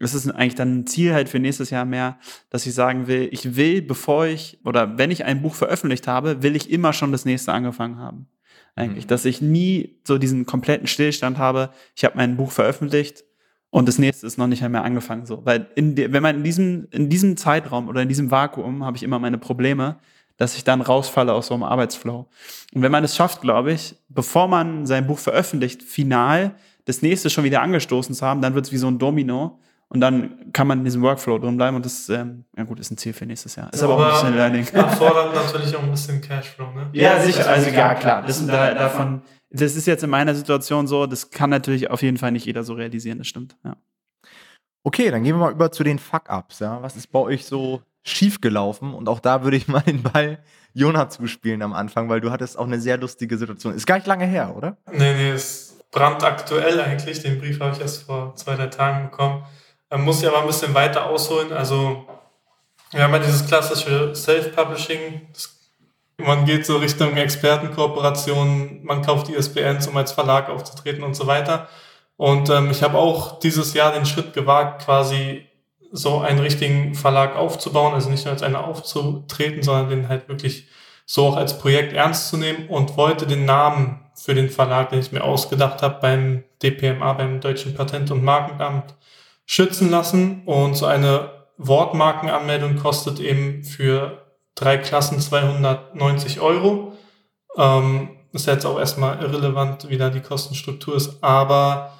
[0.01, 3.29] es ist eigentlich dann ein Ziel halt für nächstes Jahr mehr, dass ich sagen will,
[3.31, 7.13] ich will, bevor ich oder wenn ich ein Buch veröffentlicht habe, will ich immer schon
[7.13, 8.27] das nächste angefangen haben.
[8.75, 9.09] Eigentlich, mhm.
[9.09, 11.71] dass ich nie so diesen kompletten Stillstand habe.
[11.95, 13.25] Ich habe mein Buch veröffentlicht
[13.69, 16.45] und das nächste ist noch nicht mehr angefangen so, weil in de, wenn man in
[16.45, 19.99] diesem in diesem Zeitraum oder in diesem Vakuum habe ich immer meine Probleme,
[20.39, 22.27] dass ich dann rausfalle aus so einem Arbeitsflow.
[22.73, 26.55] Und wenn man es schafft, glaube ich, bevor man sein Buch veröffentlicht, final
[26.87, 29.61] das nächste schon wieder angestoßen zu haben, dann wird es wie so ein Domino
[29.93, 32.93] und dann kann man in diesem Workflow drin bleiben und das, ähm, ja gut, ist
[32.93, 33.73] ein Ziel für nächstes Jahr.
[33.73, 34.67] Ist aber, aber auch ein bisschen Learning.
[34.73, 36.91] Erfordert natürlich auch ein bisschen Cashflow, ne?
[36.93, 38.23] Ja, ja sicher, also ja, klar.
[38.23, 42.19] Das, da, davon, das ist jetzt in meiner Situation so, das kann natürlich auf jeden
[42.19, 43.77] Fall nicht jeder so realisieren, das stimmt, ja.
[44.83, 46.81] Okay, dann gehen wir mal über zu den Fuck-Ups, ja.
[46.83, 48.95] Was ist bei euch so schief gelaufen?
[48.95, 50.39] Und auch da würde ich mal den Ball
[50.73, 53.75] Jona zuspielen am Anfang, weil du hattest auch eine sehr lustige Situation.
[53.75, 54.77] Ist gar nicht lange her, oder?
[54.93, 57.23] Nee, nee, ist brandaktuell eigentlich.
[57.23, 59.45] Den Brief habe ich erst vor zwei, drei Tagen bekommen.
[59.91, 61.53] Man muss ja aber ein bisschen weiter ausholen.
[61.53, 62.07] Also,
[62.93, 65.29] wir haben ja dieses klassische Self-Publishing.
[66.19, 71.69] Man geht so Richtung Expertenkooperation, man kauft ISBNs, um als Verlag aufzutreten und so weiter.
[72.17, 75.47] Und ähm, ich habe auch dieses Jahr den Schritt gewagt, quasi
[75.91, 80.69] so einen richtigen Verlag aufzubauen, also nicht nur als einer aufzutreten, sondern den halt wirklich
[81.07, 85.01] so auch als Projekt ernst zu nehmen und wollte den Namen für den Verlag, den
[85.01, 88.95] ich mir ausgedacht habe, beim DPMA, beim Deutschen Patent- und Markenamt
[89.51, 94.25] schützen lassen und so eine Wortmarkenanmeldung kostet eben für
[94.55, 96.93] drei Klassen 290 Euro.
[97.57, 101.95] Ähm, ist jetzt auch erstmal irrelevant, wie da die Kostenstruktur ist, aber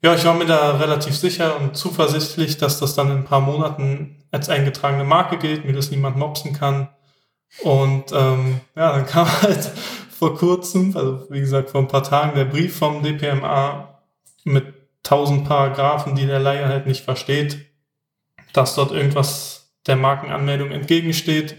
[0.00, 3.40] ja, ich war mir da relativ sicher und zuversichtlich, dass das dann in ein paar
[3.40, 6.88] Monaten als eingetragene Marke gilt, mir das niemand mopsen kann.
[7.62, 9.72] Und ähm, ja, dann kam halt
[10.08, 13.98] vor kurzem, also wie gesagt vor ein paar Tagen, der Brief vom DPMA
[14.44, 17.66] mit tausend Paragraphen, die der Laie halt nicht versteht,
[18.52, 21.56] dass dort irgendwas der Markenanmeldung entgegensteht.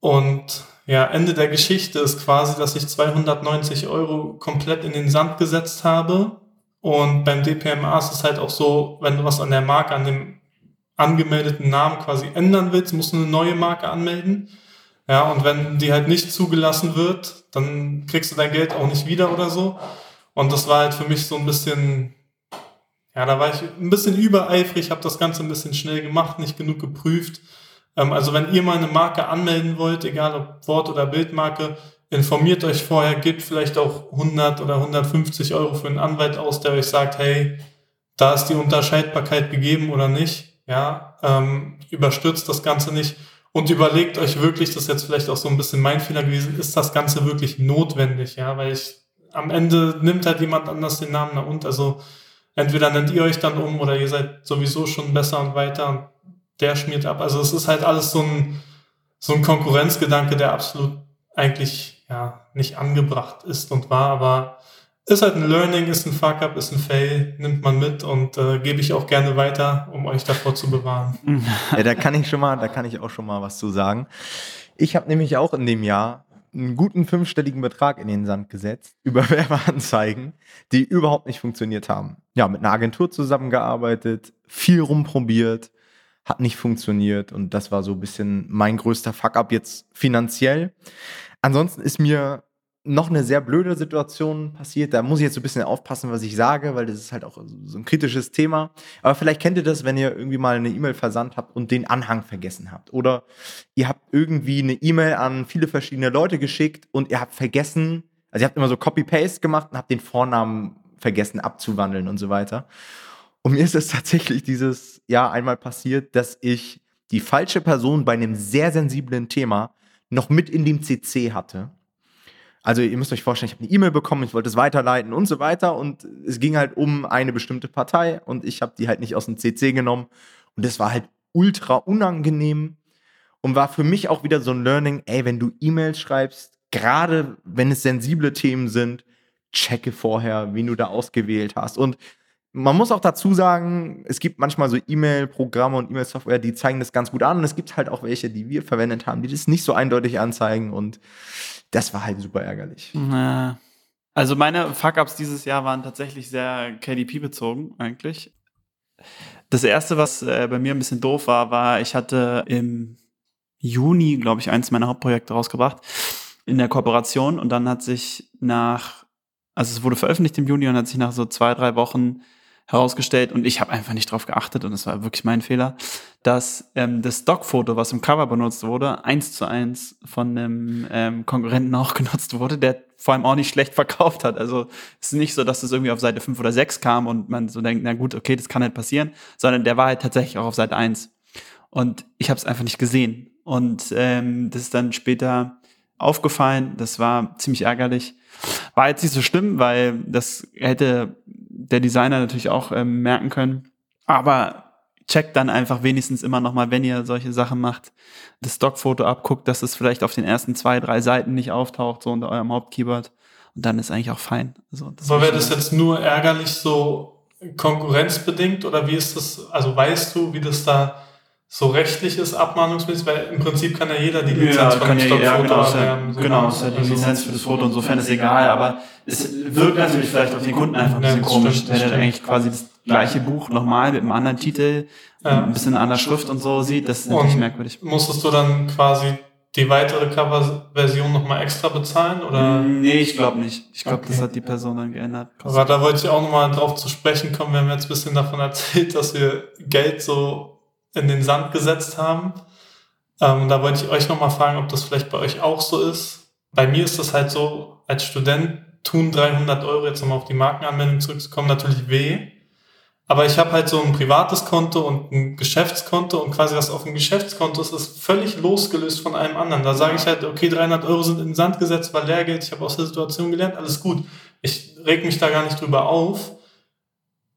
[0.00, 5.38] Und ja, Ende der Geschichte ist quasi, dass ich 290 Euro komplett in den Sand
[5.38, 6.40] gesetzt habe.
[6.80, 10.04] Und beim DPMA ist es halt auch so, wenn du was an der Marke, an
[10.04, 10.40] dem
[10.96, 14.48] angemeldeten Namen quasi ändern willst, musst du eine neue Marke anmelden.
[15.08, 19.06] Ja, und wenn die halt nicht zugelassen wird, dann kriegst du dein Geld auch nicht
[19.06, 19.78] wieder oder so.
[20.34, 22.15] Und das war halt für mich so ein bisschen
[23.16, 26.58] ja, da war ich ein bisschen übereifrig, habe das Ganze ein bisschen schnell gemacht, nicht
[26.58, 27.40] genug geprüft.
[27.96, 31.78] Ähm, also wenn ihr mal eine Marke anmelden wollt, egal ob Wort- oder Bildmarke,
[32.10, 36.72] informiert euch vorher, gebt vielleicht auch 100 oder 150 Euro für einen Anwalt aus, der
[36.72, 37.58] euch sagt, hey,
[38.18, 40.52] da ist die Unterscheidbarkeit gegeben oder nicht.
[40.68, 43.16] Ja, ähm, überstürzt das Ganze nicht
[43.52, 46.58] und überlegt euch wirklich, das ist jetzt vielleicht auch so ein bisschen mein Fehler gewesen,
[46.58, 48.36] ist das Ganze wirklich notwendig?
[48.36, 48.96] Ja, weil ich
[49.32, 52.00] am Ende nimmt halt jemand anders den Namen nach und also
[52.56, 56.08] entweder nennt ihr euch dann um oder ihr seid sowieso schon besser und weiter und
[56.60, 57.20] der schmiert ab.
[57.20, 58.60] Also es ist halt alles so ein,
[59.18, 60.98] so ein Konkurrenzgedanke, der absolut
[61.36, 64.58] eigentlich ja nicht angebracht ist und war, aber
[65.08, 68.58] ist halt ein Learning, ist ein Fuck-up, ist ein Fail, nimmt man mit und äh,
[68.58, 71.16] gebe ich auch gerne weiter, um euch davor zu bewahren.
[71.76, 74.08] Ja, da kann ich schon mal, da kann ich auch schon mal was zu sagen.
[74.76, 76.25] Ich habe nämlich auch in dem Jahr
[76.56, 80.34] einen guten fünfstelligen Betrag in den Sand gesetzt über Werbeanzeigen,
[80.72, 82.16] die überhaupt nicht funktioniert haben.
[82.34, 85.70] Ja, mit einer Agentur zusammengearbeitet, viel rumprobiert,
[86.24, 90.74] hat nicht funktioniert und das war so ein bisschen mein größter Fuck-up jetzt finanziell.
[91.40, 92.42] Ansonsten ist mir
[92.86, 94.94] noch eine sehr blöde Situation passiert.
[94.94, 97.24] Da muss ich jetzt so ein bisschen aufpassen, was ich sage, weil das ist halt
[97.24, 98.70] auch so ein kritisches Thema.
[99.02, 101.86] Aber vielleicht kennt ihr das, wenn ihr irgendwie mal eine E-Mail versandt habt und den
[101.86, 102.92] Anhang vergessen habt.
[102.92, 103.24] Oder
[103.74, 108.44] ihr habt irgendwie eine E-Mail an viele verschiedene Leute geschickt und ihr habt vergessen, also
[108.44, 112.68] ihr habt immer so Copy-Paste gemacht und habt den Vornamen vergessen abzuwandeln und so weiter.
[113.42, 116.80] Und mir ist es tatsächlich dieses Jahr einmal passiert, dass ich
[117.10, 119.74] die falsche Person bei einem sehr sensiblen Thema
[120.10, 121.70] noch mit in dem CC hatte
[122.66, 125.26] also ihr müsst euch vorstellen, ich habe eine E-Mail bekommen, ich wollte es weiterleiten und
[125.26, 128.98] so weiter und es ging halt um eine bestimmte Partei und ich habe die halt
[128.98, 130.08] nicht aus dem CC genommen
[130.56, 132.76] und das war halt ultra unangenehm
[133.40, 137.36] und war für mich auch wieder so ein Learning, ey, wenn du E-Mails schreibst, gerade
[137.44, 139.04] wenn es sensible Themen sind,
[139.52, 141.96] checke vorher, wen du da ausgewählt hast und
[142.52, 146.90] man muss auch dazu sagen, es gibt manchmal so E-Mail-Programme und E-Mail-Software, die zeigen das
[146.90, 147.36] ganz gut an.
[147.36, 150.18] Und es gibt halt auch welche, die wir verwendet haben, die das nicht so eindeutig
[150.18, 150.72] anzeigen.
[150.72, 150.98] Und
[151.70, 152.90] das war halt super ärgerlich.
[152.94, 153.58] Na,
[154.14, 158.34] also meine Fuck-Ups dieses Jahr waren tatsächlich sehr KDP-bezogen eigentlich.
[159.50, 162.96] Das erste, was äh, bei mir ein bisschen doof war, war, ich hatte im
[163.58, 165.78] Juni, glaube ich, eins meiner Hauptprojekte rausgebracht
[166.46, 169.04] in der Kooperation und dann hat sich nach,
[169.54, 172.22] also es wurde veröffentlicht im Juni und hat sich nach so zwei, drei Wochen
[172.66, 175.76] herausgestellt und ich habe einfach nicht drauf geachtet und das war wirklich mein Fehler,
[176.22, 181.26] dass ähm, das Stockfoto, was im Cover benutzt wurde, eins zu eins von einem ähm,
[181.26, 184.36] Konkurrenten auch genutzt wurde, der vor allem auch nicht schlecht verkauft hat.
[184.36, 184.66] Also
[185.00, 187.48] es ist nicht so, dass es irgendwie auf Seite 5 oder 6 kam und man
[187.48, 190.46] so denkt, na gut, okay, das kann halt passieren, sondern der war halt tatsächlich auch
[190.46, 191.10] auf Seite 1.
[191.70, 193.30] Und ich habe es einfach nicht gesehen.
[193.44, 195.60] Und ähm, das ist dann später
[195.98, 196.74] aufgefallen.
[196.76, 198.14] Das war ziemlich ärgerlich.
[198.74, 201.16] War jetzt nicht so schlimm, weil das hätte
[201.56, 203.70] der Designer natürlich auch ähm, merken können.
[204.06, 204.66] Aber
[205.08, 207.92] checkt dann einfach wenigstens immer noch mal, wenn ihr solche Sachen macht,
[208.40, 212.10] das Stockfoto abguckt, dass es vielleicht auf den ersten zwei, drei Seiten nicht auftaucht, so
[212.10, 213.12] unter eurem Hauptkeyword.
[213.54, 214.54] Und dann ist eigentlich auch fein.
[214.72, 217.24] Also, Aber wäre das jetzt nur ärgerlich so
[217.56, 221.02] konkurrenzbedingt oder wie ist das, also weißt du, wie das da
[221.48, 225.08] so rechtlich ist, abmahnungsmäßig, weil im Prinzip kann ja jeder die Lizenz ja, von dem
[225.08, 226.12] ja, ja, genau, erwerben.
[226.12, 229.32] So genau, ist ja die also Lizenz für das Foto, insofern ist egal, aber es
[229.54, 232.22] wirkt natürlich vielleicht auf den Kunden einfach ein bisschen ja, komisch, stimmt, wenn er eigentlich
[232.22, 234.88] quasi das gleiche Buch nochmal mit einem anderen Titel,
[235.24, 235.44] ja.
[235.44, 237.78] ein bisschen anderer Schrift und so sieht, das ist natürlich und merkwürdig.
[237.82, 239.14] Musstest du dann quasi
[239.54, 242.22] die weitere Coverversion nochmal extra bezahlen?
[242.22, 242.60] Oder?
[242.60, 243.64] Nee, ich glaube nicht.
[243.72, 244.08] Ich glaube, okay.
[244.08, 245.28] das hat die Person dann geändert.
[245.42, 247.54] Aber da wollte ich auch nochmal drauf zu sprechen kommen.
[247.54, 250.55] Wir haben jetzt ein bisschen davon erzählt, dass wir Geld so
[250.96, 252.34] in den Sand gesetzt haben.
[253.20, 256.32] Ähm, da wollte ich euch nochmal fragen, ob das vielleicht bei euch auch so ist.
[256.52, 260.34] Bei mir ist das halt so, als Student tun 300 Euro, jetzt nochmal auf die
[260.34, 262.28] Markenanwendung zurückzukommen, natürlich weh.
[263.08, 266.84] Aber ich habe halt so ein privates Konto und ein Geschäftskonto und quasi was auf
[266.84, 269.62] dem Geschäftskonto ist, ist völlig losgelöst von allem anderen.
[269.62, 272.50] Da sage ich halt, okay, 300 Euro sind in den Sand gesetzt, war Lehrgeld, ich
[272.50, 274.04] habe aus der Situation gelernt, alles gut.
[274.42, 276.35] Ich reg mich da gar nicht drüber auf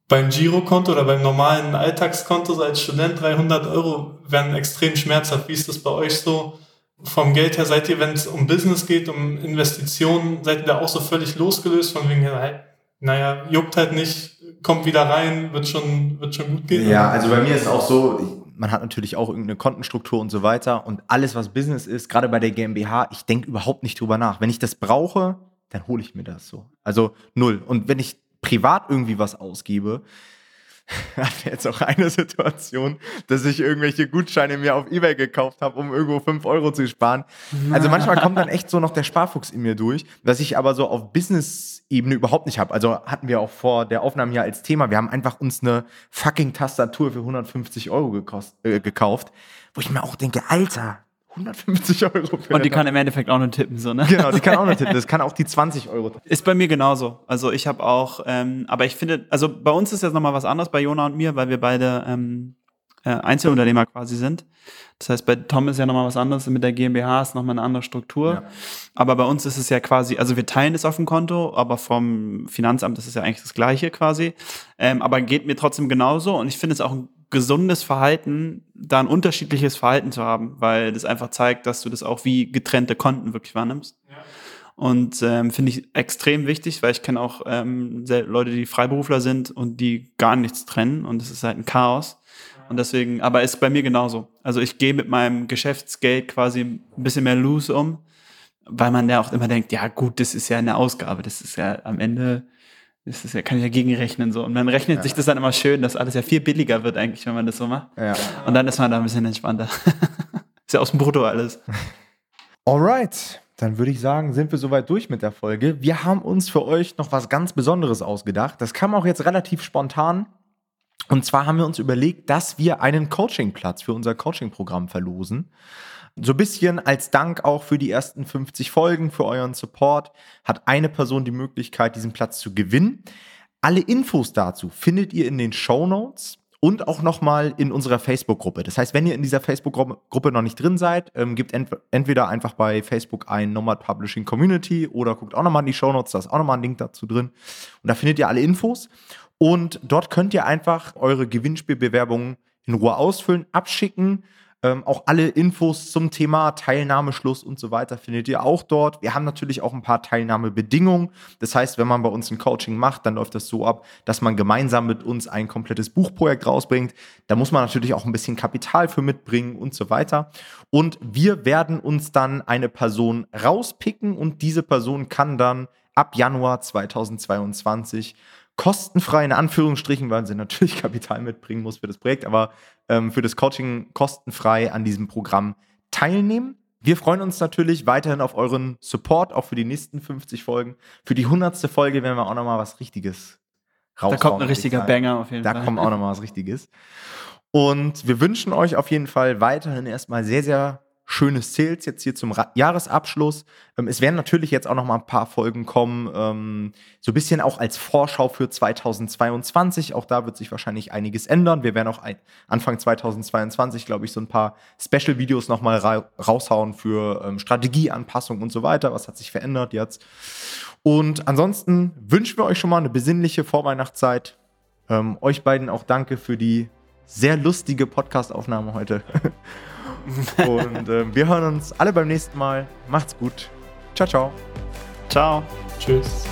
[0.10, 5.48] beim Girokonto oder beim normalen Alltagskonto so als Student 300 Euro werden extrem schmerzhaft.
[5.48, 6.60] Wie ist das bei euch so?
[7.04, 10.82] Vom Geld her seid ihr, wenn es um Business geht, um Investitionen, seid ihr da
[10.82, 12.28] auch so völlig losgelöst von wegen,
[13.00, 16.90] naja, juckt halt nicht, kommt wieder rein, wird schon, wird schon gut gehen?
[16.90, 20.44] Ja, also bei mir ist auch so, man hat natürlich auch irgendeine Kontenstruktur und so
[20.44, 24.18] weiter und alles, was Business ist, gerade bei der GmbH, ich denke überhaupt nicht drüber
[24.18, 24.42] nach.
[24.42, 25.38] Wenn ich das brauche,
[25.70, 26.66] dann hole ich mir das so.
[26.84, 27.62] Also null.
[27.66, 30.04] Und wenn ich privat irgendwie was ausgebe,
[31.18, 35.94] hatte jetzt auch eine Situation, dass ich irgendwelche Gutscheine mir auf Ebay gekauft habe, um
[35.94, 37.26] irgendwo 5 Euro zu sparen.
[37.72, 40.74] Also manchmal kommt dann echt so noch der Sparfuchs in mir durch, was ich aber
[40.74, 42.74] so auf Business-Ebene überhaupt nicht habe.
[42.74, 45.86] Also hatten wir auch vor der Aufnahme hier als Thema, wir haben einfach uns eine
[46.10, 48.24] fucking Tastatur für 150 Euro
[48.64, 49.32] äh, gekauft,
[49.74, 51.00] wo ich mir auch denke, Alter,
[51.32, 52.40] 150 Euro.
[52.50, 54.06] Und die kann im Endeffekt auch nur tippen, so, ne?
[54.10, 54.94] Genau, die kann auch nur tippen.
[55.00, 56.12] Das kann auch die 20 Euro.
[56.26, 57.20] Ist bei mir genauso.
[57.28, 60.46] Also ich habe auch, ähm, aber ich finde, also bei uns ist jetzt nochmal was
[60.46, 62.56] anderes, bei Jona und mir, weil wir beide ähm,
[63.04, 64.46] äh, Einzelunternehmer quasi sind.
[64.98, 67.62] Das heißt, bei Tom ist ja nochmal was anderes, mit der GmbH ist nochmal eine
[67.62, 68.34] andere Struktur.
[68.34, 68.44] Ja.
[68.96, 71.78] Aber bei uns ist es ja quasi, also wir teilen es auf dem Konto, aber
[71.78, 74.34] vom Finanzamt ist es ja eigentlich das Gleiche quasi.
[74.78, 79.00] Ähm, aber geht mir trotzdem genauso und ich finde es auch ein gesundes Verhalten, da
[79.00, 82.96] ein unterschiedliches Verhalten zu haben, weil das einfach zeigt, dass du das auch wie getrennte
[82.96, 83.98] Konten wirklich wahrnimmst.
[84.10, 84.18] Ja.
[84.76, 89.52] Und ähm, finde ich extrem wichtig, weil ich kenne auch ähm, Leute, die Freiberufler sind
[89.52, 92.18] und die gar nichts trennen und es ist halt ein Chaos.
[92.70, 94.30] Und deswegen, aber ist bei mir genauso.
[94.44, 97.98] Also ich gehe mit meinem Geschäftsgeld quasi ein bisschen mehr loose um,
[98.66, 101.58] weil man ja auch immer denkt, ja gut, das ist ja eine Ausgabe, das ist
[101.58, 102.44] ja am Ende,
[103.06, 104.44] das ist ja, kann ich ja gegenrechnen so.
[104.44, 105.04] Und dann rechnet ja.
[105.04, 107.58] sich das dann immer schön, dass alles ja viel billiger wird eigentlich, wenn man das
[107.58, 107.88] so macht.
[107.98, 108.14] Ja.
[108.46, 109.68] Und dann ist man da ein bisschen entspannter.
[110.68, 111.60] ist ja aus dem Brutto alles.
[112.66, 115.82] Alright dann würde ich sagen, sind wir soweit durch mit der Folge.
[115.82, 118.62] Wir haben uns für euch noch was ganz Besonderes ausgedacht.
[118.62, 120.28] Das kam auch jetzt relativ spontan.
[121.10, 125.52] Und zwar haben wir uns überlegt, dass wir einen Coachingplatz für unser Coaching-Programm verlosen.
[126.22, 130.12] So ein bisschen als Dank auch für die ersten 50 Folgen, für euren Support,
[130.44, 133.04] hat eine Person die Möglichkeit, diesen Platz zu gewinnen.
[133.62, 138.64] Alle Infos dazu findet ihr in den Show Notes und auch nochmal in unserer Facebook-Gruppe.
[138.64, 142.28] Das heißt, wenn ihr in dieser Facebook-Gruppe noch nicht drin seid, ähm, gebt ent entweder
[142.28, 146.12] einfach bei Facebook ein Nomad Publishing Community oder guckt auch nochmal in die Show Notes,
[146.12, 147.32] da ist auch nochmal ein Link dazu drin.
[147.82, 148.90] Und da findet ihr alle Infos.
[149.38, 154.24] Und dort könnt ihr einfach eure Gewinnspielbewerbungen in Ruhe ausfüllen, abschicken
[154.62, 159.02] ähm, auch alle Infos zum Thema Teilnahmeschluss und so weiter findet ihr auch dort.
[159.02, 161.12] Wir haben natürlich auch ein paar Teilnahmebedingungen.
[161.40, 164.22] Das heißt, wenn man bei uns ein Coaching macht, dann läuft das so ab, dass
[164.22, 166.94] man gemeinsam mit uns ein komplettes Buchprojekt rausbringt.
[167.28, 170.30] Da muss man natürlich auch ein bisschen Kapital für mitbringen und so weiter.
[170.70, 176.62] Und wir werden uns dann eine Person rauspicken und diese Person kann dann ab Januar
[176.62, 178.16] 2022
[178.60, 182.52] kostenfrei in Anführungsstrichen, weil sie natürlich Kapital mitbringen muss für das Projekt, aber
[182.90, 185.56] ähm, für das Coaching kostenfrei an diesem Programm
[185.92, 186.58] teilnehmen.
[186.82, 190.76] Wir freuen uns natürlich weiterhin auf euren Support, auch für die nächsten 50 Folgen.
[191.06, 191.56] Für die 100.
[191.72, 193.40] Folge werden wir auch nochmal was Richtiges
[193.96, 194.20] raushauen.
[194.20, 195.62] Da kommt ein richtiger Banger auf jeden da Fall.
[195.62, 196.70] Da kommt auch nochmal was Richtiges.
[197.52, 202.14] Und wir wünschen euch auf jeden Fall weiterhin erstmal sehr, sehr schönes Sales jetzt hier
[202.14, 203.44] zum Ra Jahresabschluss.
[203.80, 207.16] Ähm, es werden natürlich jetzt auch noch mal ein paar Folgen kommen, ähm, so ein
[207.16, 209.96] bisschen auch als Vorschau für 2022.
[209.96, 211.64] Auch da wird sich wahrscheinlich einiges ändern.
[211.64, 216.08] Wir werden auch ein, Anfang 2022, glaube ich, so ein paar Special-Videos noch mal ra
[216.20, 218.94] raushauen für ähm, Strategieanpassung und so weiter.
[218.94, 220.06] Was hat sich verändert jetzt?
[220.84, 224.38] Und ansonsten wünschen wir euch schon mal eine besinnliche Vorweihnachtszeit.
[224.90, 226.70] Ähm, euch beiden auch danke für die
[227.08, 229.02] sehr lustige Podcast-Aufnahme heute.
[230.48, 232.68] Und äh, wir hören uns alle beim nächsten Mal.
[232.88, 233.50] Macht's gut.
[233.96, 234.32] Ciao, ciao.
[235.10, 235.44] Ciao.
[235.80, 236.26] Tschüss.